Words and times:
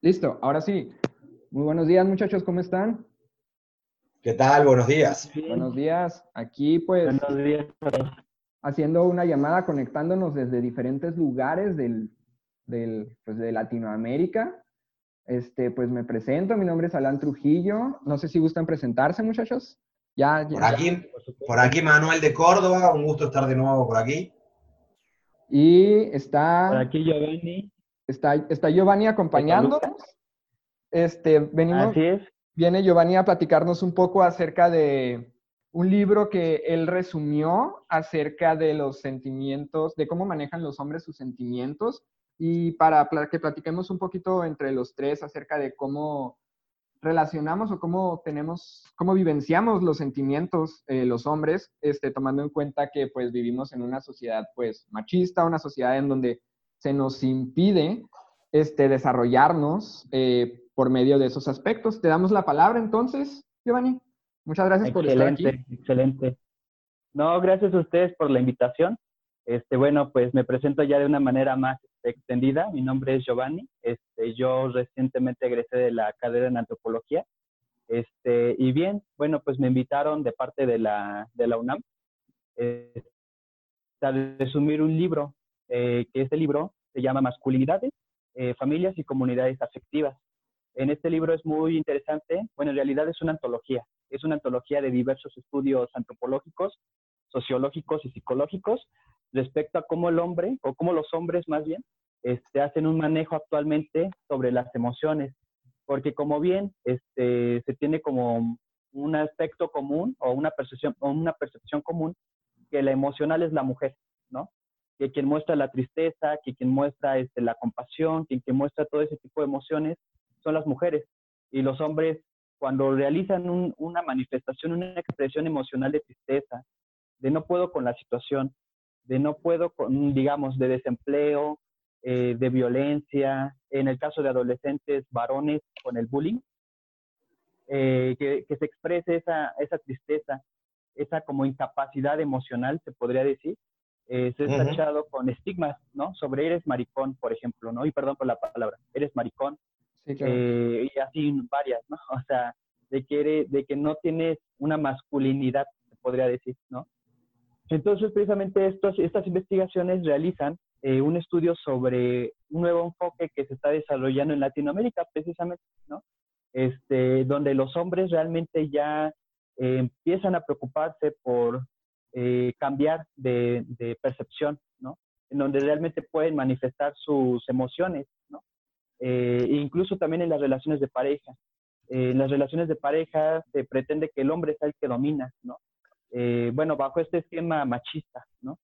Listo, 0.00 0.38
ahora 0.42 0.60
sí. 0.60 0.92
Muy 1.50 1.64
buenos 1.64 1.86
días, 1.86 2.06
muchachos, 2.06 2.42
¿cómo 2.42 2.60
están? 2.60 3.06
¿Qué 4.22 4.34
tal? 4.34 4.66
Buenos 4.66 4.86
días. 4.86 5.30
Buenos 5.48 5.74
días. 5.74 6.24
Aquí, 6.34 6.78
pues, 6.78 7.04
Buenos 7.04 7.44
días. 7.44 7.66
haciendo 8.62 9.04
una 9.04 9.24
llamada, 9.24 9.64
conectándonos 9.64 10.34
desde 10.34 10.60
diferentes 10.60 11.16
lugares 11.16 11.76
del, 11.76 12.10
del, 12.66 13.16
pues, 13.24 13.38
de 13.38 13.52
Latinoamérica. 13.52 14.62
Este, 15.26 15.70
pues 15.70 15.88
me 15.88 16.04
presento, 16.04 16.56
mi 16.56 16.66
nombre 16.66 16.88
es 16.88 16.94
Alan 16.94 17.18
Trujillo. 17.18 17.98
No 18.04 18.18
sé 18.18 18.28
si 18.28 18.38
gustan 18.38 18.66
presentarse, 18.66 19.22
muchachos. 19.22 19.78
Ya, 20.16 20.42
ya. 20.42 20.48
Por 20.50 20.64
aquí, 20.64 21.02
por 21.46 21.58
aquí 21.58 21.82
Manuel 21.82 22.20
de 22.20 22.34
Córdoba, 22.34 22.92
un 22.94 23.04
gusto 23.04 23.26
estar 23.26 23.46
de 23.46 23.56
nuevo 23.56 23.86
por 23.86 23.96
aquí. 23.96 24.32
Y 25.48 25.94
está, 26.12 26.68
Por 26.68 26.78
aquí 26.78 27.04
Giovanni. 27.04 27.73
Está, 28.06 28.34
está 28.34 28.70
Giovanni 28.70 29.06
acompañándonos. 29.06 29.80
Este, 30.90 31.40
venimos, 31.40 31.88
Así 31.88 32.04
es. 32.04 32.22
viene 32.54 32.82
Giovanni 32.82 33.16
a 33.16 33.24
platicarnos 33.24 33.82
un 33.82 33.94
poco 33.94 34.22
acerca 34.22 34.70
de 34.70 35.32
un 35.72 35.90
libro 35.90 36.30
que 36.30 36.62
él 36.66 36.86
resumió 36.86 37.84
acerca 37.88 38.54
de 38.54 38.74
los 38.74 39.00
sentimientos, 39.00 39.96
de 39.96 40.06
cómo 40.06 40.24
manejan 40.24 40.62
los 40.62 40.78
hombres 40.78 41.02
sus 41.02 41.16
sentimientos 41.16 42.04
y 42.38 42.72
para 42.72 43.08
que 43.28 43.40
platiquemos 43.40 43.90
un 43.90 43.98
poquito 43.98 44.44
entre 44.44 44.70
los 44.70 44.94
tres 44.94 45.24
acerca 45.24 45.58
de 45.58 45.74
cómo 45.74 46.38
relacionamos 47.02 47.70
o 47.70 47.78
cómo 47.78 48.22
tenemos, 48.24 48.84
cómo 48.96 49.14
vivenciamos 49.14 49.82
los 49.82 49.98
sentimientos 49.98 50.84
eh, 50.86 51.04
los 51.04 51.26
hombres, 51.26 51.72
este, 51.80 52.10
tomando 52.10 52.42
en 52.42 52.48
cuenta 52.48 52.90
que 52.92 53.08
pues 53.08 53.30
vivimos 53.30 53.72
en 53.72 53.82
una 53.82 54.00
sociedad 54.00 54.44
pues 54.54 54.86
machista, 54.90 55.44
una 55.44 55.58
sociedad 55.58 55.98
en 55.98 56.08
donde 56.08 56.40
se 56.84 56.92
nos 56.92 57.22
impide 57.22 58.04
este, 58.52 58.90
desarrollarnos 58.90 60.06
eh, 60.12 60.60
por 60.74 60.90
medio 60.90 61.18
de 61.18 61.24
esos 61.24 61.48
aspectos. 61.48 62.02
Te 62.02 62.08
damos 62.08 62.30
la 62.30 62.44
palabra 62.44 62.78
entonces, 62.78 63.42
Giovanni. 63.64 63.98
Muchas 64.44 64.66
gracias 64.66 64.90
por 64.90 65.06
estar 65.06 65.28
aquí. 65.28 65.46
Excelente, 65.46 65.74
excelente. 65.74 66.38
No, 67.14 67.40
gracias 67.40 67.72
a 67.72 67.78
ustedes 67.78 68.14
por 68.16 68.30
la 68.30 68.40
invitación. 68.40 68.98
Este, 69.46 69.78
bueno, 69.78 70.12
pues 70.12 70.34
me 70.34 70.44
presento 70.44 70.82
ya 70.82 70.98
de 70.98 71.06
una 71.06 71.20
manera 71.20 71.56
más 71.56 71.78
extendida. 72.02 72.68
Mi 72.70 72.82
nombre 72.82 73.16
es 73.16 73.24
Giovanni. 73.24 73.66
Este, 73.80 74.34
yo 74.34 74.68
recientemente 74.68 75.46
egresé 75.46 75.78
de 75.78 75.90
la 75.90 76.12
carrera 76.18 76.48
en 76.48 76.58
antropología. 76.58 77.24
Este, 77.88 78.56
y 78.58 78.72
bien, 78.72 79.02
bueno, 79.16 79.40
pues 79.40 79.58
me 79.58 79.68
invitaron 79.68 80.22
de 80.22 80.32
parte 80.32 80.66
de 80.66 80.78
la, 80.78 81.30
de 81.32 81.46
la 81.46 81.56
UNAM 81.56 81.80
eh, 82.56 83.04
a 84.02 84.10
resumir 84.38 84.82
un 84.82 84.94
libro, 84.98 85.34
eh, 85.68 86.06
que 86.12 86.22
este 86.22 86.36
libro 86.36 86.72
se 86.92 87.02
llama 87.02 87.20
Masculinidades, 87.20 87.92
eh, 88.34 88.54
Familias 88.54 88.96
y 88.98 89.04
Comunidades 89.04 89.60
Afectivas. 89.62 90.16
En 90.74 90.90
este 90.90 91.08
libro 91.10 91.32
es 91.34 91.44
muy 91.44 91.76
interesante, 91.76 92.42
bueno, 92.56 92.70
en 92.70 92.76
realidad 92.76 93.08
es 93.08 93.22
una 93.22 93.32
antología, 93.32 93.84
es 94.10 94.24
una 94.24 94.34
antología 94.34 94.82
de 94.82 94.90
diversos 94.90 95.36
estudios 95.36 95.88
antropológicos, 95.94 96.78
sociológicos 97.28 98.04
y 98.04 98.10
psicológicos 98.10 98.88
respecto 99.32 99.78
a 99.78 99.84
cómo 99.86 100.08
el 100.08 100.18
hombre, 100.18 100.58
o 100.62 100.74
cómo 100.74 100.92
los 100.92 101.12
hombres 101.12 101.48
más 101.48 101.64
bien, 101.64 101.84
este, 102.22 102.60
hacen 102.60 102.86
un 102.86 102.98
manejo 102.98 103.36
actualmente 103.36 104.10
sobre 104.28 104.50
las 104.50 104.72
emociones. 104.74 105.34
Porque 105.86 106.14
como 106.14 106.40
bien 106.40 106.74
este, 106.84 107.62
se 107.66 107.74
tiene 107.74 108.00
como 108.00 108.58
un 108.92 109.16
aspecto 109.16 109.70
común 109.70 110.16
o 110.18 110.32
una 110.32 110.50
percepción, 110.50 110.96
o 111.00 111.10
una 111.10 111.32
percepción 111.34 111.82
común 111.82 112.14
que 112.70 112.82
la 112.82 112.92
emocional 112.92 113.42
es 113.42 113.52
la 113.52 113.62
mujer, 113.62 113.94
¿no? 114.30 114.50
Que 114.98 115.10
quien 115.10 115.26
muestra 115.26 115.56
la 115.56 115.68
tristeza, 115.70 116.38
que 116.44 116.54
quien 116.54 116.70
muestra 116.70 117.18
este, 117.18 117.40
la 117.40 117.54
compasión, 117.54 118.26
que 118.26 118.40
quien 118.40 118.56
muestra 118.56 118.84
todo 118.86 119.02
ese 119.02 119.16
tipo 119.16 119.40
de 119.40 119.46
emociones 119.46 119.96
son 120.42 120.54
las 120.54 120.66
mujeres. 120.66 121.04
Y 121.50 121.62
los 121.62 121.80
hombres, 121.80 122.20
cuando 122.58 122.94
realizan 122.94 123.48
un- 123.50 123.74
una 123.76 124.02
manifestación, 124.02 124.72
una 124.72 124.92
expresión 124.98 125.46
emocional 125.46 125.92
de 125.92 126.00
tristeza, 126.00 126.62
de 127.18 127.30
no 127.30 127.44
puedo 127.44 127.72
con 127.72 127.84
la 127.84 127.94
situación, 127.94 128.54
de 129.04 129.18
no 129.18 129.36
puedo 129.36 129.70
con, 129.70 130.14
digamos, 130.14 130.58
de 130.58 130.68
desempleo, 130.68 131.58
eh, 132.02 132.36
de 132.38 132.48
violencia, 132.50 133.56
en 133.70 133.88
el 133.88 133.98
caso 133.98 134.22
de 134.22 134.28
adolescentes 134.28 135.04
varones 135.10 135.62
con 135.82 135.96
el 135.96 136.06
bullying, 136.06 136.38
eh, 137.66 138.14
que, 138.18 138.44
que 138.46 138.56
se 138.56 138.64
exprese 138.66 139.16
esa, 139.16 139.54
esa 139.58 139.78
tristeza, 139.78 140.42
esa 140.94 141.22
como 141.22 141.46
incapacidad 141.46 142.20
emocional, 142.20 142.80
se 142.84 142.92
podría 142.92 143.24
decir, 143.24 143.56
eh, 144.08 144.34
es 144.36 144.48
Ujú. 144.48 144.56
tachado 144.58 145.06
con 145.10 145.28
estigmas, 145.28 145.76
¿no? 145.92 146.14
Sobre 146.14 146.46
eres 146.46 146.66
maricón, 146.66 147.14
por 147.16 147.32
ejemplo, 147.32 147.72
¿no? 147.72 147.86
Y 147.86 147.92
perdón 147.92 148.16
por 148.16 148.26
la 148.26 148.36
palabra, 148.36 148.78
eres 148.92 149.10
maricón, 149.14 149.58
Sí, 150.06 150.14
claro. 150.16 150.32
eh, 150.34 150.90
y 150.94 150.98
así 150.98 151.32
varias, 151.50 151.80
¿no? 151.88 151.96
O 152.10 152.20
sea, 152.26 152.54
de 152.90 153.04
que, 153.04 153.20
eres- 153.20 153.50
de 153.50 153.64
que 153.64 153.76
no 153.76 153.94
tienes 153.96 154.38
una 154.58 154.76
masculinidad, 154.76 155.64
se 155.88 155.96
podría 156.02 156.26
decir, 156.28 156.54
¿no? 156.68 156.86
Entonces, 157.70 158.12
precisamente 158.12 158.66
estos, 158.66 158.98
estas 158.98 159.26
investigaciones 159.26 160.04
realizan 160.04 160.58
eh, 160.82 161.00
un 161.00 161.16
estudio 161.16 161.54
sobre 161.54 162.34
un 162.50 162.60
nuevo 162.60 162.84
enfoque 162.84 163.30
que 163.34 163.46
se 163.46 163.54
está 163.54 163.70
desarrollando 163.70 164.34
en 164.34 164.40
Latinoamérica, 164.40 165.06
precisamente, 165.14 165.62
¿no? 165.88 166.02
Este, 166.52 167.24
donde 167.24 167.54
los 167.54 167.74
hombres 167.76 168.10
realmente 168.10 168.68
ya 168.68 169.08
eh, 169.56 169.78
empiezan 169.78 170.34
a 170.34 170.42
preocuparse 170.42 171.12
por 171.22 171.62
eh, 172.14 172.52
cambiar 172.58 173.04
de, 173.16 173.64
de 173.66 173.96
percepción, 174.00 174.58
¿no? 174.78 174.98
En 175.30 175.38
donde 175.38 175.60
realmente 175.60 176.00
pueden 176.02 176.34
manifestar 176.36 176.94
sus 176.96 177.46
emociones, 177.48 178.06
¿no? 178.28 178.42
Eh, 179.00 179.46
incluso 179.50 179.96
también 179.98 180.22
en 180.22 180.28
las 180.30 180.40
relaciones 180.40 180.80
de 180.80 180.88
pareja. 180.88 181.32
Eh, 181.88 182.10
en 182.12 182.18
las 182.18 182.30
relaciones 182.30 182.68
de 182.68 182.76
pareja 182.76 183.44
se 183.52 183.64
pretende 183.64 184.10
que 184.14 184.22
el 184.22 184.30
hombre 184.30 184.56
sea 184.58 184.68
el 184.68 184.74
que 184.80 184.88
domina, 184.88 185.30
¿no? 185.42 185.58
Eh, 186.12 186.50
bueno, 186.54 186.76
bajo 186.76 187.00
este 187.00 187.18
esquema 187.18 187.64
machista, 187.64 188.24
¿no? 188.40 188.58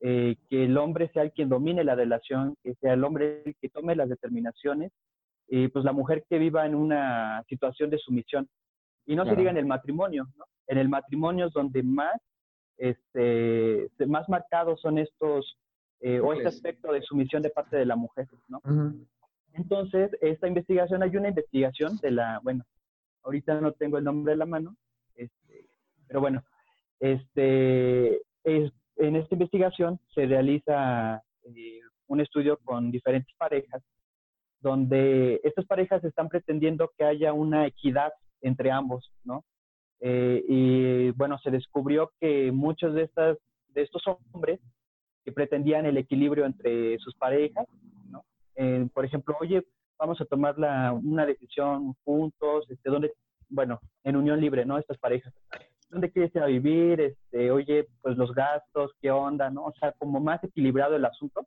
Eh, 0.00 0.36
que 0.48 0.64
el 0.64 0.76
hombre 0.76 1.08
sea 1.12 1.22
el 1.22 1.32
quien 1.32 1.48
domine 1.48 1.84
la 1.84 1.94
relación, 1.94 2.56
que 2.62 2.74
sea 2.76 2.94
el 2.94 3.04
hombre 3.04 3.42
el 3.44 3.54
que 3.60 3.68
tome 3.68 3.94
las 3.94 4.08
determinaciones, 4.08 4.90
y 5.46 5.68
pues 5.68 5.84
la 5.84 5.92
mujer 5.92 6.24
que 6.28 6.38
viva 6.38 6.64
en 6.66 6.74
una 6.74 7.42
situación 7.48 7.90
de 7.90 7.98
sumisión. 7.98 8.48
Y 9.06 9.14
no 9.14 9.22
Claro. 9.22 9.36
se 9.36 9.40
diga 9.40 9.50
en 9.50 9.58
el 9.58 9.66
matrimonio, 9.66 10.26
¿no? 10.36 10.44
En 10.66 10.78
el 10.78 10.88
matrimonio 10.88 11.46
es 11.46 11.52
donde 11.52 11.82
más, 11.82 12.18
este, 12.76 13.88
más 14.06 14.28
marcados 14.28 14.80
son 14.80 14.98
estos, 14.98 15.58
eh, 16.00 16.20
o 16.20 16.32
este 16.32 16.48
aspecto 16.48 16.92
de 16.92 17.02
sumisión 17.02 17.42
de 17.42 17.50
parte 17.50 17.76
de 17.76 17.86
la 17.86 17.96
mujer, 17.96 18.28
¿no? 18.48 18.60
Entonces, 19.54 20.10
esta 20.20 20.48
investigación, 20.48 21.02
hay 21.02 21.16
una 21.16 21.28
investigación 21.28 21.96
de 21.98 22.10
la, 22.10 22.40
bueno, 22.42 22.64
ahorita 23.22 23.60
no 23.60 23.72
tengo 23.72 23.98
el 23.98 24.04
nombre 24.04 24.32
de 24.32 24.36
la 24.38 24.46
mano, 24.46 24.76
este, 25.14 25.68
pero 26.08 26.20
bueno, 26.20 26.42
este, 27.00 28.16
es- 28.42 28.72
en 28.96 29.16
esta 29.16 29.34
investigación 29.34 29.98
se 30.14 30.26
realiza 30.26 31.22
eh, 31.44 31.80
un 32.06 32.20
estudio 32.20 32.58
con 32.64 32.90
diferentes 32.90 33.34
parejas, 33.36 33.82
donde 34.60 35.40
estas 35.44 35.66
parejas 35.66 36.02
están 36.04 36.28
pretendiendo 36.28 36.90
que 36.96 37.04
haya 37.04 37.32
una 37.32 37.66
equidad 37.66 38.12
entre 38.40 38.70
ambos, 38.70 39.10
¿no? 39.24 39.44
Eh, 40.06 40.44
y 40.46 41.10
bueno, 41.12 41.38
se 41.38 41.50
descubrió 41.50 42.12
que 42.20 42.52
muchos 42.52 42.92
de, 42.94 43.04
estas, 43.04 43.38
de 43.68 43.82
estos 43.82 44.02
hombres 44.06 44.60
que 45.24 45.32
pretendían 45.32 45.86
el 45.86 45.96
equilibrio 45.96 46.44
entre 46.44 46.98
sus 46.98 47.14
parejas, 47.14 47.66
¿no? 48.10 48.22
Eh, 48.54 48.86
por 48.92 49.06
ejemplo, 49.06 49.34
oye, 49.40 49.64
vamos 49.98 50.20
a 50.20 50.26
tomar 50.26 50.58
la, 50.58 50.92
una 50.92 51.24
decisión 51.24 51.94
juntos, 52.04 52.66
este, 52.68 52.90
donde, 52.90 53.14
bueno, 53.48 53.80
en 54.02 54.16
unión 54.16 54.42
libre, 54.42 54.66
¿no? 54.66 54.76
Estas 54.76 54.98
parejas. 54.98 55.32
¿Dónde 55.88 56.10
quieres 56.10 56.32
vivir? 56.48 57.00
Este, 57.00 57.50
oye, 57.50 57.88
pues 58.02 58.18
los 58.18 58.34
gastos, 58.34 58.92
¿qué 59.00 59.10
onda, 59.10 59.48
no? 59.48 59.64
O 59.64 59.72
sea, 59.80 59.92
como 59.92 60.20
más 60.20 60.44
equilibrado 60.44 60.96
el 60.96 61.04
asunto. 61.06 61.46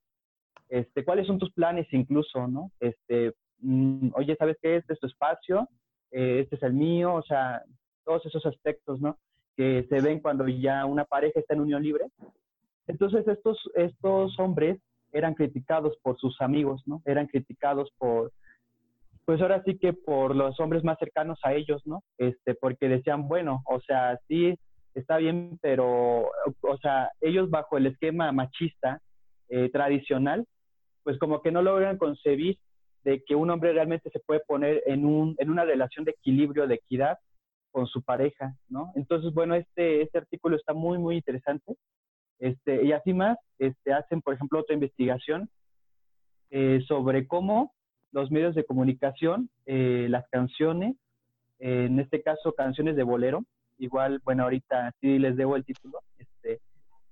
Este, 0.68 1.06
¿cuáles 1.06 1.28
son 1.28 1.38
tus 1.38 1.52
planes 1.54 1.86
incluso, 1.92 2.48
no? 2.48 2.72
Este, 2.80 3.34
mm, 3.60 4.10
oye, 4.16 4.36
¿sabes 4.36 4.58
qué? 4.64 4.78
Este 4.78 4.94
es 4.94 5.00
tu 5.00 5.06
espacio, 5.06 5.70
eh, 6.10 6.40
este 6.40 6.56
es 6.56 6.64
el 6.64 6.74
mío, 6.74 7.14
o 7.14 7.22
sea, 7.22 7.62
todos 8.08 8.26
esos 8.26 8.46
aspectos, 8.46 9.02
¿no? 9.02 9.18
Que 9.58 9.86
se 9.90 10.00
ven 10.00 10.22
cuando 10.22 10.48
ya 10.48 10.86
una 10.86 11.04
pareja 11.04 11.42
está 11.42 11.54
en 11.54 11.62
unión 11.62 11.84
libre. 11.84 12.06
Entonces, 12.88 13.28
estos, 13.28 13.60
estos 13.76 14.40
hombres 14.40 14.80
eran 15.12 15.34
criticados 15.34 15.98
por 16.02 16.18
sus 16.18 16.40
amigos, 16.40 16.82
¿no? 16.86 17.02
Eran 17.06 17.28
criticados 17.28 17.92
por, 17.98 18.32
pues 19.26 19.42
ahora 19.42 19.62
sí 19.66 19.78
que 19.78 19.92
por 19.92 20.34
los 20.34 20.58
hombres 20.62 20.86
más 20.86 20.98
cercanos 21.00 21.38
a 21.44 21.54
ellos, 21.54 21.82
¿no? 21.86 22.02
Este, 22.18 22.56
porque 22.56 22.88
decían, 22.88 23.28
bueno, 23.28 23.62
o 23.66 23.82
sea, 23.82 24.18
sí, 24.30 24.58
está 24.94 25.18
bien, 25.18 25.60
pero, 25.62 26.30
o 26.62 26.78
sea, 26.82 27.12
ellos 27.20 27.50
bajo 27.50 27.78
el 27.78 27.88
esquema 27.88 28.32
machista 28.32 29.02
eh, 29.50 29.70
tradicional, 29.70 30.46
pues 31.04 31.20
como 31.20 31.42
que 31.42 31.52
no 31.52 31.62
logran 31.62 31.98
concebir 31.98 32.58
de 33.04 33.22
que 33.26 33.36
un 33.36 33.50
hombre 33.50 33.74
realmente 33.74 34.10
se 34.12 34.20
puede 34.20 34.42
poner 34.48 34.82
en, 34.86 35.06
un, 35.06 35.36
en 35.40 35.50
una 35.50 35.66
relación 35.66 36.06
de 36.06 36.12
equilibrio, 36.12 36.68
de 36.68 36.76
equidad 36.76 37.18
con 37.78 37.86
su 37.86 38.02
pareja, 38.02 38.56
¿no? 38.70 38.92
Entonces, 38.96 39.32
bueno, 39.36 39.54
este, 39.54 40.02
este 40.02 40.18
artículo 40.18 40.56
está 40.56 40.74
muy, 40.74 40.98
muy 40.98 41.18
interesante. 41.18 41.76
Este, 42.40 42.84
y 42.84 42.92
así 42.92 43.14
más, 43.14 43.38
este, 43.60 43.94
hacen, 43.94 44.24
por 44.24 44.34
ejemplo, 44.34 44.60
otra 44.60 44.74
investigación 44.74 45.48
eh, 46.50 46.82
sobre 46.88 47.28
cómo 47.28 47.76
los 48.12 48.32
medios 48.32 48.56
de 48.56 48.66
comunicación, 48.66 49.52
eh, 49.68 50.08
las 50.10 50.28
canciones, 50.30 50.96
en 51.60 52.00
este 52.00 52.24
caso 52.24 52.54
canciones 52.54 52.96
de 52.96 53.04
bolero, 53.04 53.44
igual, 53.78 54.22
bueno, 54.24 54.42
ahorita 54.46 54.92
sí 55.00 55.20
les 55.20 55.36
debo 55.38 55.56
el 55.56 55.64
título, 55.64 56.00
este, 56.18 56.62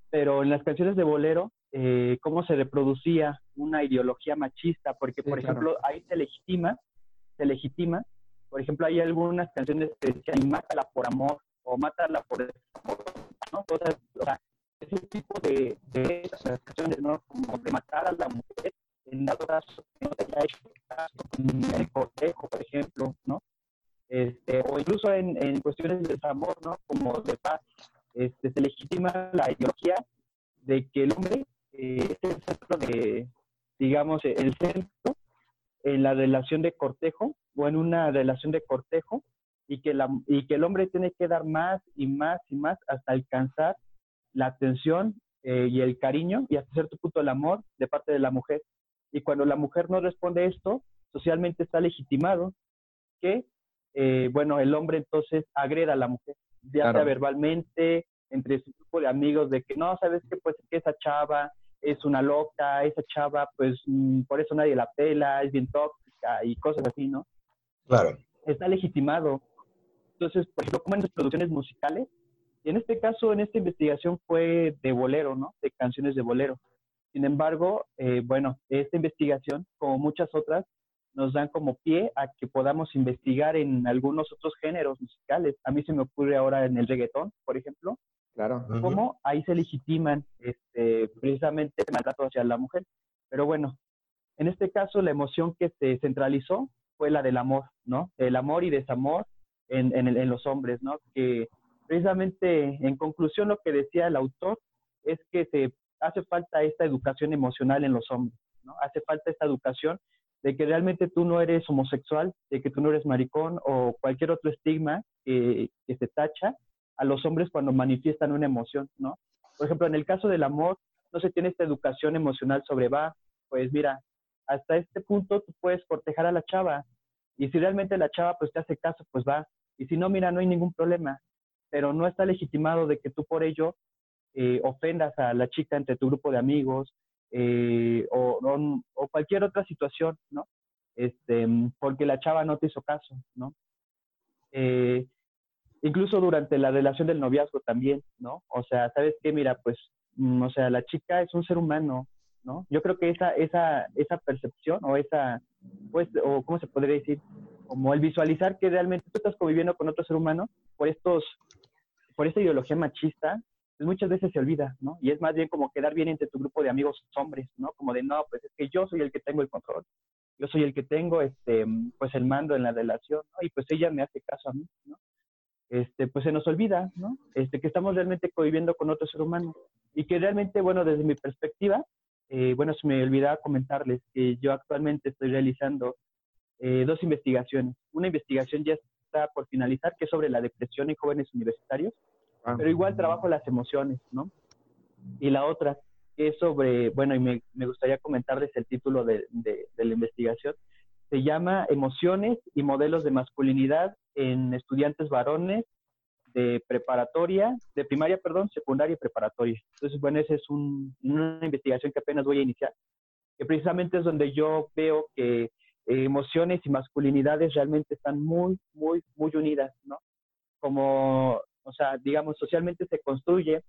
pero 0.09 0.41
en 0.41 0.49
las 0.49 0.63
canciones 0.63 0.95
de 0.95 1.03
bolero, 1.03 1.51
eh, 1.73 2.17
cómo 2.21 2.43
se 2.43 2.55
reproducía 2.55 3.39
una 3.55 3.83
ideología 3.83 4.35
machista, 4.35 4.95
porque, 4.95 5.21
por 5.21 5.37
ejemplo, 5.37 5.77
ahí 5.83 6.01
se 6.07 6.15
legitima, 6.15 6.79
se 7.37 7.45
legitima, 7.45 8.01
por 8.55 8.61
ejemplo, 8.61 8.87
hay 8.87 9.01
algunas 9.01 9.51
canciones 9.53 9.89
que 9.99 10.13
decían, 10.13 10.49
mátala 10.49 10.83
por 10.93 11.05
amor, 11.05 11.39
o 11.63 11.77
mátala 11.77 12.21
por 12.21 12.41
amor, 12.41 13.03
¿no? 13.51 13.65
o 13.69 14.23
sea, 14.23 14.41
ese 14.79 14.95
tipo 15.07 15.37
de, 15.41 15.77
de 15.91 16.21
esas 16.21 16.61
canciones, 16.61 17.01
¿no? 17.01 17.21
Como 17.27 17.57
de 17.57 17.69
matar 17.69 18.07
a 18.07 18.13
la 18.13 18.29
mujer, 18.29 18.73
en 19.07 19.25
dado 19.25 19.45
caso 19.45 19.83
que 19.99 20.05
no 20.05 20.11
te 20.11 20.23
haya 20.23 20.45
hecho 20.45 20.71
caso, 20.87 21.15
con 21.35 21.81
el 21.81 21.91
cortejo, 21.91 22.47
por 22.47 22.61
ejemplo, 22.61 23.13
¿no? 23.25 23.43
Este, 24.07 24.63
o 24.69 24.79
incluso 24.79 25.11
en, 25.11 25.35
en 25.43 25.59
cuestiones 25.59 26.01
de 26.03 26.13
desamor, 26.13 26.55
¿no? 26.63 26.79
Como 26.87 27.11
de 27.23 27.35
paz, 27.35 27.59
este, 28.13 28.53
se 28.53 28.61
legitima 28.61 29.31
la 29.33 29.51
ideología 29.51 29.95
de 30.61 30.89
que 30.91 31.03
el 31.03 31.11
hombre 31.11 31.45
eh, 31.73 32.07
es 32.09 32.31
el 32.31 32.41
centro 32.41 32.77
de, 32.77 33.27
digamos, 33.77 34.23
el 34.23 34.55
centro 34.55 35.17
en 35.85 36.01
la 36.01 36.15
relación 36.15 36.63
de 36.63 36.73
cortejo 36.73 37.35
o 37.55 37.67
en 37.67 37.75
una 37.75 38.11
relación 38.11 38.51
de 38.51 38.61
cortejo 38.61 39.23
y 39.67 39.81
que, 39.81 39.93
la, 39.93 40.09
y 40.25 40.45
que 40.47 40.55
el 40.55 40.63
hombre 40.63 40.87
tiene 40.87 41.11
que 41.11 41.27
dar 41.27 41.45
más 41.45 41.81
y 41.95 42.07
más 42.07 42.39
y 42.49 42.55
más 42.55 42.77
hasta 42.87 43.13
alcanzar 43.13 43.75
la 44.33 44.47
atención 44.47 45.15
eh, 45.43 45.67
y 45.69 45.81
el 45.81 45.99
cariño 45.99 46.47
y 46.49 46.57
hasta 46.57 46.73
cierto 46.73 46.97
punto 46.97 47.21
el 47.21 47.29
amor 47.29 47.61
de 47.77 47.87
parte 47.87 48.11
de 48.11 48.19
la 48.19 48.31
mujer. 48.31 48.61
Y 49.11 49.21
cuando 49.21 49.45
la 49.45 49.55
mujer 49.55 49.89
no 49.89 50.01
responde 50.01 50.45
esto, 50.45 50.81
socialmente 51.13 51.63
está 51.63 51.79
legitimado 51.79 52.53
que, 53.21 53.45
eh, 53.93 54.29
bueno, 54.33 54.59
el 54.59 54.73
hombre 54.73 54.97
entonces 54.97 55.45
agreda 55.53 55.93
a 55.93 55.97
la 55.97 56.07
mujer, 56.07 56.35
ya 56.63 56.91
sea 56.91 57.03
verbalmente, 57.03 58.07
entre 58.31 58.59
su 58.59 58.71
grupo 58.71 59.01
de 59.01 59.07
amigos, 59.07 59.51
de 59.51 59.61
que 59.61 59.75
no, 59.75 59.95
sabes 59.97 60.23
que 60.29 60.37
pues 60.37 60.55
que 60.69 60.77
esa 60.77 60.93
chava 60.97 61.51
es 61.85 62.03
una 62.03 62.21
loca, 62.21 62.83
esa 62.83 63.01
chava 63.03 63.49
pues 63.55 63.79
mm, 63.85 64.23
por 64.23 64.41
eso 64.41 64.55
nadie 64.55 64.75
la 64.75 64.89
pela, 64.95 65.43
es 65.43 65.51
bien 65.51 65.67
tóxica 65.67 66.43
y 66.43 66.55
cosas 66.55 66.85
así, 66.87 67.07
¿no? 67.07 67.25
Claro. 67.87 68.17
Está 68.45 68.67
legitimado. 68.67 69.41
Entonces, 70.13 70.47
por 70.47 70.63
ejemplo, 70.63 70.83
como 70.83 70.95
en 70.95 71.01
las 71.01 71.11
producciones 71.11 71.49
musicales, 71.49 72.07
y 72.63 72.69
en 72.69 72.77
este 72.77 72.99
caso, 72.99 73.31
en 73.31 73.41
esta 73.41 73.59
investigación 73.59 74.19
fue 74.25 74.75
de 74.81 74.91
bolero, 74.91 75.35
¿no? 75.35 75.53
De 75.61 75.69
canciones 75.71 76.15
de 76.15 76.23
bolero. 76.23 76.57
Sin 77.13 77.23
embargo, 77.23 77.85
eh, 77.97 78.21
bueno, 78.25 78.59
esta 78.69 78.97
investigación, 78.97 79.67
como 79.77 79.99
muchas 79.99 80.29
otras, 80.33 80.65
nos 81.13 81.31
dan 81.31 81.47
como 81.49 81.75
pie 81.83 82.11
a 82.15 82.27
que 82.39 82.47
podamos 82.47 82.93
investigar 82.95 83.55
en 83.55 83.85
algunos 83.87 84.31
otros 84.33 84.53
géneros 84.61 84.99
musicales. 84.99 85.55
A 85.63 85.71
mí 85.71 85.83
se 85.83 85.93
me 85.93 86.01
ocurre 86.01 86.35
ahora 86.35 86.65
en 86.65 86.77
el 86.77 86.87
reggaetón, 86.87 87.31
por 87.45 87.55
ejemplo. 87.55 87.97
Claro. 88.35 88.65
Cómo 88.81 89.19
ahí 89.23 89.43
se 89.43 89.55
legitiman 89.55 90.25
este, 90.39 91.07
precisamente 91.21 91.83
el 91.87 91.93
maltrato 91.93 92.25
hacia 92.25 92.43
la 92.43 92.57
mujer. 92.57 92.83
Pero 93.29 93.45
bueno, 93.45 93.77
en 94.37 94.47
este 94.47 94.69
caso 94.71 95.01
la 95.01 95.11
emoción 95.11 95.55
que 95.57 95.71
se 95.79 95.97
centralizó 95.99 96.69
fue 96.97 97.09
la 97.09 97.21
del 97.21 97.37
amor, 97.37 97.63
¿no? 97.85 98.11
El 98.17 98.35
amor 98.35 98.63
y 98.63 98.69
desamor 98.69 99.25
en, 99.69 99.95
en, 99.95 100.07
en 100.07 100.29
los 100.29 100.45
hombres, 100.45 100.83
¿no? 100.83 100.99
Que 101.13 101.47
precisamente 101.87 102.77
en 102.85 102.97
conclusión 102.97 103.47
lo 103.47 103.57
que 103.63 103.71
decía 103.71 104.07
el 104.07 104.15
autor 104.15 104.59
es 105.03 105.19
que 105.31 105.45
se 105.45 105.73
hace 106.01 106.23
falta 106.23 106.63
esta 106.63 106.85
educación 106.85 107.33
emocional 107.33 107.83
en 107.83 107.93
los 107.93 108.09
hombres, 108.11 108.37
¿no? 108.63 108.75
Hace 108.81 109.01
falta 109.01 109.31
esta 109.31 109.45
educación 109.45 109.99
de 110.43 110.55
que 110.55 110.65
realmente 110.65 111.07
tú 111.07 111.25
no 111.25 111.41
eres 111.41 111.67
homosexual, 111.69 112.33
de 112.51 112.61
que 112.61 112.69
tú 112.69 112.79
no 112.79 112.89
eres 112.89 113.05
maricón 113.05 113.59
o 113.65 113.95
cualquier 113.99 114.29
otro 114.31 114.51
estigma 114.51 115.01
que, 115.23 115.69
se 115.87 116.07
tacha 116.09 116.55
a 116.97 117.05
los 117.05 117.25
hombres 117.25 117.49
cuando 117.51 117.71
manifiestan 117.71 118.31
una 118.31 118.45
emoción, 118.45 118.89
¿no? 118.97 119.17
Por 119.57 119.67
ejemplo, 119.67 119.87
en 119.87 119.95
el 119.95 120.05
caso 120.05 120.27
del 120.27 120.43
amor, 120.43 120.77
no 121.11 121.19
se 121.19 121.31
tiene 121.31 121.49
esta 121.49 121.63
educación 121.63 122.15
emocional 122.15 122.63
sobre, 122.67 122.89
va, 122.89 123.15
pues 123.49 123.71
mira, 123.71 123.99
hasta 124.47 124.77
este 124.77 125.01
punto 125.01 125.41
tú 125.41 125.53
puedes 125.59 125.83
cortejar 125.85 126.25
a 126.25 126.31
la 126.31 126.43
chava 126.43 126.83
y 127.37 127.49
si 127.49 127.59
realmente 127.59 127.97
la 127.97 128.09
chava 128.09 128.35
pues 128.37 128.51
te 128.51 128.59
hace 128.59 128.77
caso, 128.77 129.03
pues 129.11 129.23
va. 129.27 129.47
Y 129.77 129.85
si 129.87 129.97
no, 129.97 130.09
mira, 130.09 130.31
no 130.31 130.39
hay 130.39 130.47
ningún 130.47 130.73
problema, 130.73 131.19
pero 131.69 131.93
no 131.93 132.07
está 132.07 132.25
legitimado 132.25 132.87
de 132.87 132.99
que 132.99 133.09
tú 133.09 133.25
por 133.25 133.43
ello 133.43 133.75
eh, 134.33 134.61
ofendas 134.63 135.17
a 135.17 135.33
la 135.33 135.47
chica 135.47 135.77
entre 135.77 135.97
tu 135.97 136.07
grupo 136.07 136.31
de 136.31 136.37
amigos 136.37 136.93
eh, 137.31 138.07
o, 138.11 138.39
cualquier 139.11 139.43
otra 139.43 139.63
situación, 139.65 140.17
¿no? 140.29 140.47
Este, 140.95 141.47
porque 141.79 142.05
la 142.05 142.19
chava 142.19 142.45
no 142.45 142.57
te 142.57 142.67
hizo 142.67 142.81
caso, 142.81 143.15
¿no? 143.35 143.53
Eh, 144.51 145.05
incluso 145.85 146.19
durante 146.19 146.57
la 146.57 146.71
relación 146.71 147.07
del 147.07 147.19
noviazgo 147.19 147.59
también, 147.59 148.01
¿no? 148.17 148.41
O 148.47 148.63
sea, 148.63 148.91
¿sabes 148.95 149.13
qué? 149.21 149.31
Mira, 149.31 149.59
pues, 149.63 149.77
mm, 150.15 150.41
o 150.41 150.49
sea, 150.49 150.69
la 150.71 150.83
chica 150.83 151.21
es 151.21 151.31
un 151.35 151.43
ser 151.43 151.59
humano, 151.59 152.07
¿no? 152.43 152.65
Yo 152.71 152.81
creo 152.81 152.97
que 152.97 153.11
esa, 153.11 153.29
esa, 153.31 153.85
esa 153.93 154.17
percepción 154.17 154.79
o 154.83 154.97
esa, 154.97 155.41
pues, 155.91 156.09
o 156.23 156.41
¿cómo 156.43 156.59
se 156.59 156.67
podría 156.67 156.95
decir? 156.95 157.19
Como 157.67 157.93
el 157.93 157.99
visualizar 157.99 158.57
que 158.57 158.69
realmente 158.69 159.05
tú 159.11 159.19
estás 159.19 159.35
conviviendo 159.37 159.75
con 159.75 159.87
otro 159.87 160.03
ser 160.05 160.15
humano 160.15 160.49
por 160.75 160.87
estos, 160.87 161.23
por 162.15 162.25
esta 162.25 162.41
ideología 162.41 162.75
machista, 162.75 163.39
pues 163.77 163.85
muchas 163.85 164.09
veces 164.09 164.31
se 164.31 164.39
olvida, 164.39 164.75
¿no? 164.79 164.97
Y 165.01 165.11
es 165.11 165.21
más 165.21 165.35
bien 165.35 165.49
como 165.49 165.71
quedar 165.71 165.93
bien 165.93 166.07
entre 166.07 166.27
tu 166.27 166.39
grupo 166.39 166.63
de 166.63 166.69
amigos 166.69 167.03
hombres, 167.15 167.47
¿no? 167.57 167.73
Como 167.75 167.93
de, 167.93 168.01
no, 168.01 168.25
pues 168.31 168.43
es 168.43 168.51
que 168.57 168.69
yo 168.69 168.87
soy 168.87 169.01
el 169.01 169.11
que 169.11 169.19
tengo 169.19 169.43
el 169.43 169.49
control, 169.49 169.83
yo 170.39 170.47
soy 170.47 170.63
el 170.63 170.73
que 170.73 170.83
tengo, 170.83 171.21
este, 171.21 171.65
pues 171.99 172.15
el 172.15 172.25
mando 172.25 172.55
en 172.55 172.63
la 172.63 172.71
relación, 172.71 173.21
¿no? 173.33 173.45
Y 173.45 173.49
pues 173.51 173.67
ella 173.69 173.91
me 173.91 174.01
hace 174.01 174.21
caso 174.21 174.49
a 174.49 174.53
mí, 174.53 174.65
¿no? 174.85 174.97
Este, 175.69 176.07
pues 176.07 176.23
se 176.23 176.31
nos 176.31 176.45
olvida, 176.47 176.91
¿no? 176.95 177.17
Este, 177.33 177.59
que 177.59 177.67
estamos 177.67 177.95
realmente 177.95 178.29
conviviendo 178.29 178.75
con 178.75 178.89
otro 178.89 179.07
ser 179.07 179.21
humano 179.21 179.55
y 179.93 180.05
que 180.05 180.19
realmente, 180.19 180.61
bueno, 180.61 180.85
desde 180.85 181.03
mi 181.03 181.15
perspectiva, 181.15 181.83
eh, 182.29 182.53
bueno, 182.55 182.73
se 182.73 182.87
me 182.87 183.01
olvidaba 183.01 183.37
comentarles 183.37 184.01
que 184.13 184.37
yo 184.37 184.53
actualmente 184.53 185.09
estoy 185.09 185.31
realizando 185.31 185.95
eh, 186.59 186.83
dos 186.85 187.01
investigaciones. 187.03 187.75
Una 187.93 188.07
investigación 188.07 188.63
ya 188.63 188.73
está 188.73 189.27
por 189.33 189.47
finalizar, 189.47 189.95
que 189.97 190.05
es 190.05 190.11
sobre 190.11 190.29
la 190.29 190.41
depresión 190.41 190.89
en 190.89 190.95
jóvenes 190.95 191.33
universitarios, 191.33 191.93
Ah. 192.45 192.53
Pero 192.57 192.69
igual 192.69 192.95
trabajo 192.95 193.27
las 193.27 193.45
emociones, 193.47 193.99
¿no? 194.11 194.29
Y 195.19 195.31
la 195.31 195.45
otra 195.45 195.77
es 196.15 196.37
sobre, 196.37 196.89
bueno, 196.89 197.15
y 197.15 197.19
me, 197.19 197.41
me 197.53 197.65
gustaría 197.65 197.97
comentarles 197.97 198.51
el 198.55 198.65
título 198.65 199.03
de, 199.03 199.25
de, 199.31 199.67
la 199.77 199.93
investigación, 199.93 200.53
se 201.09 201.23
llama 201.23 201.65
Emociones 201.69 202.39
y 202.53 202.63
modelos 202.63 203.03
de 203.03 203.11
masculinidad 203.11 203.95
en 204.15 204.53
estudiantes 204.53 205.09
varones 205.09 205.65
de 206.33 206.61
preparatoria, 206.67 207.55
de 207.75 207.85
primaria, 207.85 208.17
perdón, 208.17 208.49
secundaria 208.49 208.93
y 208.93 208.97
preparatoria. 208.97 209.61
Entonces, 209.75 209.99
bueno, 210.01 210.19
esa 210.19 210.35
es 210.35 210.49
un, 210.49 210.95
una 211.03 211.39
investigación 211.41 211.91
que 211.91 211.99
apenas 211.99 212.25
voy 212.25 212.39
a 212.39 212.43
iniciar, 212.43 212.73
que 213.37 213.45
precisamente 213.45 213.99
es 213.99 214.03
donde 214.03 214.33
yo 214.33 214.69
veo 214.75 215.07
que 215.15 215.49
emociones 215.87 216.61
y 216.63 216.69
masculinidades 216.69 217.53
realmente 217.53 217.93
están 217.93 218.23
muy, 218.23 218.57
muy, 218.73 219.03
muy 219.15 219.31
unidas, 219.35 219.71
¿no? 219.83 219.99
Como 220.59 221.41
o 221.65 221.73
sea, 221.73 221.97
digamos, 221.97 222.37
socialmente 222.37 222.85
se 222.85 222.99
construye 222.99 223.61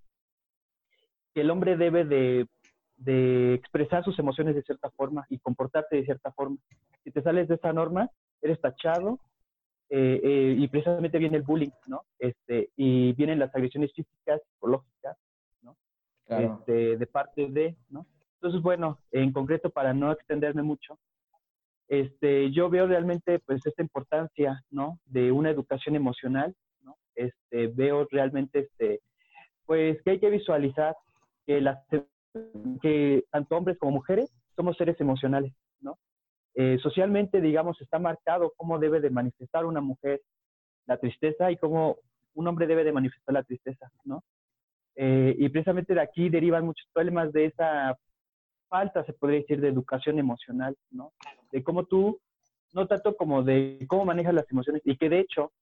que 1.35 1.41
el 1.41 1.51
hombre 1.51 1.77
debe 1.77 2.05
de, 2.05 2.47
expresar 3.05 4.05
sus 4.05 4.19
emociones 4.19 4.55
de 4.55 4.63
cierta 4.63 4.91
forma 4.91 5.27
y 5.29 5.39
comportarse 5.39 5.97
de 5.97 6.05
cierta 6.05 6.33
forma. 6.33 6.57
Si 7.05 7.11
te 7.11 7.23
sales 7.23 7.49
de 7.49 7.57
esa 7.57 7.73
norma, 7.73 8.11
eres 8.41 8.61
tachado 8.61 9.19
eh, 9.91 10.21
eh, 10.23 10.55
y 10.59 10.69
precisamente 10.69 11.19
viene 11.19 11.37
el 11.37 11.43
bullying, 11.43 11.71
¿no? 11.87 12.03
Este, 12.19 12.71
y 12.77 13.13
vienen 13.13 13.39
las 13.39 13.55
agresiones 13.55 13.93
físicas, 13.93 14.41
psicológicas, 14.53 15.17
¿no? 15.63 15.77
Este, 16.29 16.97
de 16.97 17.07
parte 17.07 17.49
de, 17.49 17.77
¿no? 17.91 18.07
Entonces, 18.35 18.63
bueno, 18.63 18.99
en 19.13 19.33
concreto, 19.33 19.71
para 19.71 19.95
no 19.95 20.13
extenderme 20.13 20.63
mucho, 20.63 20.99
este, 21.89 22.51
yo 22.51 22.69
veo 22.69 22.87
realmente 22.87 23.39
pues 23.41 23.65
esta 23.65 23.83
importancia, 23.83 24.65
¿no? 24.71 24.99
De 25.05 25.31
una 25.31 25.51
educación 25.51 25.95
emocional 25.95 26.55
este, 27.17 27.69
veo 27.69 28.07
realmente, 28.11 28.61
este, 28.61 29.01
pues 29.65 30.01
que 30.03 30.11
hay 30.11 30.21
que 30.21 30.31
visualizar 30.31 30.95
que, 31.47 31.61
las, 31.61 31.79
que 32.83 33.25
tanto 33.31 33.57
hombres 33.57 33.79
como 33.79 33.93
mujeres 33.93 34.33
somos 34.55 34.77
seres 34.77 35.01
emocionales, 35.01 35.53
¿no? 35.81 35.99
Eh, 36.55 36.79
socialmente, 36.83 37.41
digamos, 37.41 37.81
está 37.81 37.99
marcado 37.99 38.53
cómo 38.57 38.79
debe 38.79 39.01
de 39.01 39.11
manifestar 39.11 39.67
una 39.67 39.81
mujer 39.81 40.23
la 40.87 40.97
tristeza 40.97 41.51
y 41.51 41.57
cómo 41.57 41.97
un 42.35 42.47
hombre 42.47 42.67
debe 42.67 42.85
de 42.85 42.93
manifestar 42.93 43.35
la 43.35 43.43
tristeza, 43.43 43.91
¿no? 44.05 44.23
Eh, 44.95 45.35
y 45.39 45.49
precisamente 45.51 45.95
de 45.95 46.01
aquí 46.01 46.29
derivan 46.31 46.65
muchos 46.65 46.89
problemas 46.93 47.33
de 47.33 47.47
esa 47.47 47.97
falta, 48.69 49.05
se 49.05 49.13
podría 49.13 49.41
decir, 49.41 49.61
de 49.61 49.69
educación 49.69 50.19
emocional, 50.19 50.77
¿no? 50.91 51.13
De 51.53 51.63
cómo 51.63 51.85
tú, 51.85 52.19
no 52.73 52.87
tanto 52.87 53.17
como 53.17 53.43
de 53.43 53.85
cómo 53.89 54.05
manejas 54.05 54.35
las 54.35 54.51
emociones, 54.51 54.83
y 54.85 54.97
que 54.97 55.09
de 55.09 55.21
hecho 55.21 55.53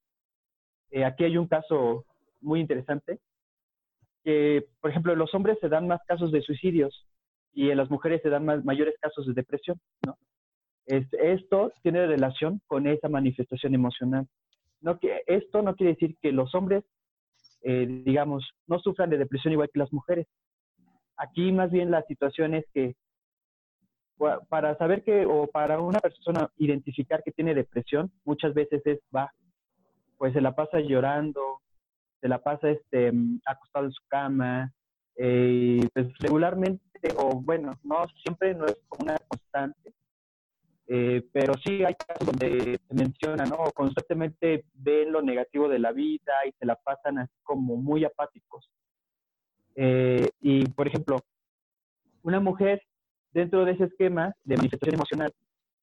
eh, 0.90 1.04
aquí 1.04 1.24
hay 1.24 1.36
un 1.36 1.48
caso 1.48 2.04
muy 2.40 2.60
interesante, 2.60 3.18
que, 4.24 4.66
por 4.80 4.90
ejemplo, 4.90 5.12
en 5.12 5.18
los 5.18 5.34
hombres 5.34 5.58
se 5.60 5.68
dan 5.68 5.86
más 5.86 6.00
casos 6.06 6.32
de 6.32 6.42
suicidios 6.42 7.06
y 7.52 7.70
en 7.70 7.76
las 7.76 7.90
mujeres 7.90 8.22
se 8.22 8.30
dan 8.30 8.44
más, 8.44 8.64
mayores 8.64 8.94
casos 9.00 9.26
de 9.26 9.34
depresión, 9.34 9.78
¿no? 10.04 10.16
esto 10.86 11.72
tiene 11.82 12.06
relación 12.06 12.60
con 12.66 12.86
esa 12.86 13.08
manifestación 13.08 13.74
emocional. 13.74 14.26
No 14.82 14.98
que, 14.98 15.22
esto 15.26 15.62
no 15.62 15.76
quiere 15.76 15.94
decir 15.94 16.14
que 16.20 16.30
los 16.30 16.54
hombres, 16.54 16.84
eh, 17.62 17.86
digamos, 18.04 18.46
no 18.66 18.78
sufran 18.80 19.08
de 19.08 19.16
depresión 19.16 19.52
igual 19.52 19.70
que 19.72 19.78
las 19.78 19.92
mujeres. 19.94 20.26
Aquí 21.16 21.52
más 21.52 21.70
bien 21.70 21.90
la 21.90 22.02
situación 22.02 22.54
es 22.54 22.66
que 22.74 22.94
para 24.48 24.76
saber 24.76 25.02
que, 25.02 25.26
o 25.26 25.46
para 25.46 25.80
una 25.80 26.00
persona 26.00 26.50
identificar 26.58 27.22
que 27.22 27.32
tiene 27.32 27.54
depresión, 27.54 28.12
muchas 28.24 28.54
veces 28.54 28.82
es, 28.86 29.00
va, 29.14 29.32
pues 30.18 30.32
se 30.32 30.40
la 30.40 30.54
pasa 30.54 30.80
llorando, 30.80 31.60
se 32.24 32.28
la 32.30 32.38
pasa 32.38 32.70
este, 32.70 33.12
acostado 33.44 33.84
en 33.84 33.92
su 33.92 34.02
cama, 34.08 34.72
eh, 35.14 35.86
pues 35.92 36.06
regularmente, 36.20 36.80
o 37.18 37.38
bueno, 37.38 37.78
no 37.82 38.06
siempre 38.22 38.54
no 38.54 38.64
es 38.64 38.78
como 38.88 39.04
una 39.04 39.18
constante, 39.28 39.92
eh, 40.86 41.22
pero 41.34 41.52
sí 41.62 41.84
hay 41.84 41.94
casos 41.94 42.26
donde 42.26 42.80
se 42.88 42.94
menciona, 42.94 43.44
¿no? 43.44 43.58
Constantemente 43.74 44.64
ven 44.72 45.12
lo 45.12 45.20
negativo 45.20 45.68
de 45.68 45.78
la 45.78 45.92
vida 45.92 46.32
y 46.48 46.52
se 46.52 46.64
la 46.64 46.76
pasan 46.76 47.18
así 47.18 47.34
como 47.42 47.76
muy 47.76 48.06
apáticos. 48.06 48.70
Eh, 49.74 50.26
y, 50.40 50.64
por 50.68 50.88
ejemplo, 50.88 51.18
una 52.22 52.40
mujer 52.40 52.80
dentro 53.32 53.66
de 53.66 53.72
ese 53.72 53.84
esquema 53.84 54.34
de 54.44 54.56
manifestación 54.56 54.94
emocional, 54.94 55.34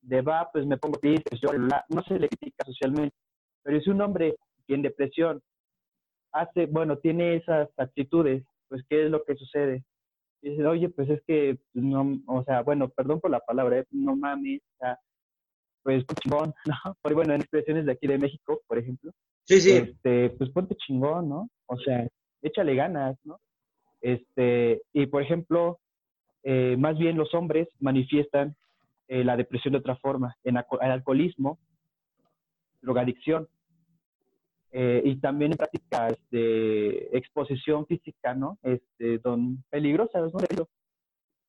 de 0.01 0.21
va, 0.23 0.49
pues 0.51 0.65
me 0.65 0.77
pongo 0.77 0.97
triste, 0.97 1.37
no 1.89 2.01
se 2.01 2.17
le 2.17 2.29
critica 2.29 2.65
socialmente, 2.65 3.15
pero 3.61 3.79
si 3.79 3.91
un 3.91 4.01
hombre 4.01 4.37
en 4.67 4.81
depresión 4.81 5.39
hace, 6.31 6.65
bueno, 6.65 6.97
tiene 6.97 7.35
esas 7.35 7.69
actitudes, 7.77 8.43
pues, 8.69 8.83
¿qué 8.89 9.05
es 9.05 9.11
lo 9.11 9.23
que 9.23 9.35
sucede? 9.35 9.83
dice, 10.41 10.65
oye, 10.65 10.89
pues 10.89 11.09
es 11.09 11.21
que, 11.27 11.59
no, 11.73 12.19
o 12.27 12.43
sea, 12.43 12.61
bueno, 12.61 12.89
perdón 12.89 13.19
por 13.19 13.31
la 13.31 13.39
palabra, 13.39 13.79
¿eh? 13.79 13.85
no 13.91 14.15
mames, 14.15 14.61
o 14.61 14.77
sea, 14.79 14.99
pues 15.83 16.03
chingón, 16.21 16.53
¿no? 16.65 16.97
Por, 17.01 17.13
bueno, 17.13 17.33
en 17.33 17.41
expresiones 17.41 17.85
de 17.85 17.91
aquí 17.93 18.07
de 18.07 18.17
México, 18.17 18.61
por 18.67 18.77
ejemplo. 18.77 19.11
Sí, 19.43 19.61
sí. 19.61 19.71
Este, 19.71 20.29
pues 20.31 20.49
ponte 20.51 20.75
chingón, 20.75 21.29
¿no? 21.29 21.49
O 21.67 21.77
sea, 21.77 22.07
échale 22.41 22.75
ganas, 22.75 23.17
¿no? 23.23 23.39
Este, 24.01 24.81
y 24.93 25.05
por 25.05 25.21
ejemplo, 25.21 25.79
eh, 26.43 26.75
más 26.77 26.97
bien 26.97 27.17
los 27.17 27.33
hombres 27.33 27.67
manifiestan 27.79 28.55
eh, 29.07 29.23
la 29.23 29.37
depresión 29.37 29.73
de 29.73 29.79
otra 29.79 29.95
forma, 29.97 30.35
en 30.43 30.57
el 30.57 30.91
alcoholismo, 30.91 31.59
drogadicción, 32.81 33.47
eh, 34.73 35.01
y 35.03 35.17
también 35.17 35.51
en 35.51 35.57
prácticas 35.57 36.13
de 36.29 37.09
exposición 37.11 37.85
física, 37.87 38.33
¿no? 38.33 38.57
Este, 38.63 39.17
don, 39.17 39.63
peligrosas, 39.69 40.33
¿no? 40.33 40.39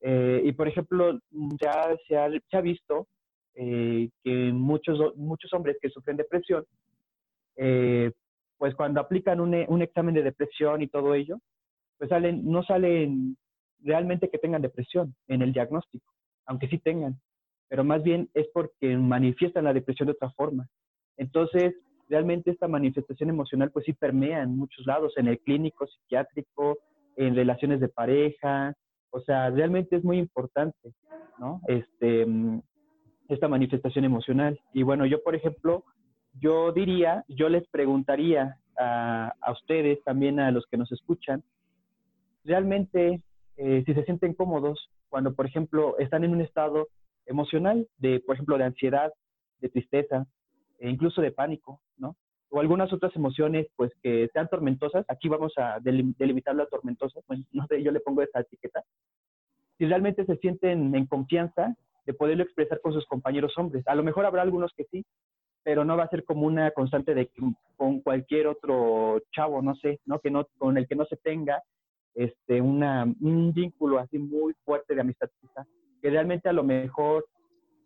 Eh, 0.01 0.43
y 0.45 0.53
por 0.53 0.67
ejemplo, 0.67 1.21
ya 1.61 1.97
se 2.09 2.17
ha, 2.17 2.29
se 2.51 2.57
ha 2.57 2.61
visto 2.61 3.07
eh, 3.55 4.11
que 4.25 4.53
muchos, 4.53 5.17
muchos 5.17 5.53
hombres 5.53 5.77
que 5.81 5.91
sufren 5.91 6.17
depresión, 6.17 6.65
pues 8.59 8.75
cuando 8.75 9.01
aplican 9.01 9.41
un, 9.41 9.55
un, 9.69 9.83
examen 9.83 10.15
de 10.15 10.23
depresión 10.23 10.83
y 10.83 10.89
todo 10.89 11.15
ello, 11.15 11.39
pues 11.99 12.11
salen, 12.11 12.45
no 12.45 12.65
salen 12.65 13.37
realmente 13.81 14.31
que 14.31 14.39
tengan 14.39 14.63
depresión 14.63 15.15
en 15.29 15.43
el 15.43 15.53
diagnóstico, 15.53 16.13
aunque 16.47 16.69
sí 16.69 16.79
tengan, 16.79 17.21
pero 17.69 17.85
más 17.85 18.03
bien 18.03 18.29
es 18.35 18.49
porque 18.53 18.97
manifiestan 18.97 19.65
la 19.65 19.73
depresión 19.73 20.07
de 20.07 20.13
otra 20.13 20.31
forma. 20.31 20.69
Entonces, 21.17 21.75
realmente 22.13 22.51
esta 22.51 22.69
manifestación 22.69 23.31
emocional 23.31 23.71
pues 23.71 23.87
sí 23.87 23.95
permea 23.95 24.43
en 24.43 24.59
muchos 24.59 24.85
lados, 24.87 25.15
en 25.17 25.29
el 25.29 25.39
clínico, 25.39 25.87
psiquiátrico, 25.87 26.79
en 27.17 27.35
relaciones 27.35 27.81
de 27.81 27.89
pareja, 27.89 28.75
o 29.11 29.21
sea, 29.21 29.49
realmente 29.49 29.97
es 29.97 30.05
muy 30.05 30.19
importante, 30.19 30.93
¿no? 31.39 31.63
Este, 31.69 32.27
esta 33.29 33.49
manifestación 33.49 34.05
emocional. 34.05 34.61
Y 34.75 34.83
bueno, 34.83 35.07
yo, 35.07 35.23
por 35.23 35.35
ejemplo, 35.35 35.85
yo 36.39 36.73
diría, 36.73 37.25
yo 37.29 37.49
les 37.49 37.67
preguntaría 37.69 38.59
a, 38.79 39.33
a 39.41 39.53
ustedes, 39.53 40.05
también 40.05 40.39
a 40.39 40.51
los 40.51 40.67
que 40.67 40.77
nos 40.77 40.93
escuchan, 40.93 41.43
realmente 42.45 43.23
eh, 43.57 43.83
si 43.87 43.95
se 43.95 44.05
sienten 44.05 44.35
cómodos 44.35 44.91
cuando, 45.09 45.35
por 45.35 45.47
ejemplo, 45.47 45.97
están 45.99 46.25
en 46.25 46.33
un 46.33 46.43
estado 46.43 46.89
emocional 47.25 47.89
de, 47.97 48.21
por 48.21 48.35
ejemplo, 48.35 48.59
de 48.59 48.65
ansiedad, 48.65 49.11
de 49.61 49.71
tristeza, 49.71 50.27
e 50.83 50.91
incluso 50.91 51.23
de 51.23 51.31
pánico. 51.31 51.81
O 52.55 52.61
algunas 52.61 52.93
otras 52.93 53.17
emociones, 53.17 53.67
pues, 53.77 53.91
que 54.03 54.29
sean 54.33 54.47
tormentosas. 54.49 55.07
Aquí 55.09 55.29
vamos 55.29 55.55
a 55.57 55.79
delimitarlo 55.81 56.63
a 56.63 56.67
tormentosas. 56.67 57.25
Bueno, 57.27 57.45
no 57.53 57.67
sé, 57.67 57.83
yo 57.83 57.91
le 57.91 58.01
pongo 58.01 58.21
esa 58.21 58.41
etiqueta. 58.41 58.85
Si 59.79 59.87
realmente 59.87 60.27
se 60.27 60.37
sienten 60.37 60.95
en 60.95 61.07
confianza 61.07 61.75
de 62.05 62.13
poderlo 62.13 62.43
expresar 62.45 62.81
con 62.83 62.93
sus 62.93 63.07
compañeros 63.07 63.57
hombres. 63.57 63.87
A 63.89 63.95
lo 63.95 64.03
mejor 64.03 64.27
habrá 64.27 64.43
algunos 64.43 64.73
que 64.77 64.85
sí, 64.91 65.03
pero 65.63 65.85
no 65.85 65.97
va 65.97 66.05
a 66.05 66.11
ser 66.11 66.25
como 66.25 66.47
una 66.47 66.71
constante 66.73 67.15
de 67.15 67.31
con 67.77 68.01
cualquier 68.01 68.49
otro 68.49 69.23
chavo, 69.33 69.63
no 69.63 69.75
sé, 69.77 70.01
¿no? 70.05 70.19
Que 70.19 70.31
no, 70.31 70.47
con 70.59 70.77
el 70.77 70.87
que 70.87 70.97
no 70.97 71.07
se 71.07 71.17
tenga 71.17 71.63
este, 72.15 72.61
una, 72.61 73.05
un 73.05 73.53
vínculo 73.55 73.99
así 73.99 74.19
muy 74.19 74.55
fuerte 74.65 74.95
de 74.95 75.01
amistad, 75.01 75.31
que 76.03 76.11
realmente 76.11 76.49
a 76.51 76.53
lo 76.53 76.65
mejor 76.65 77.25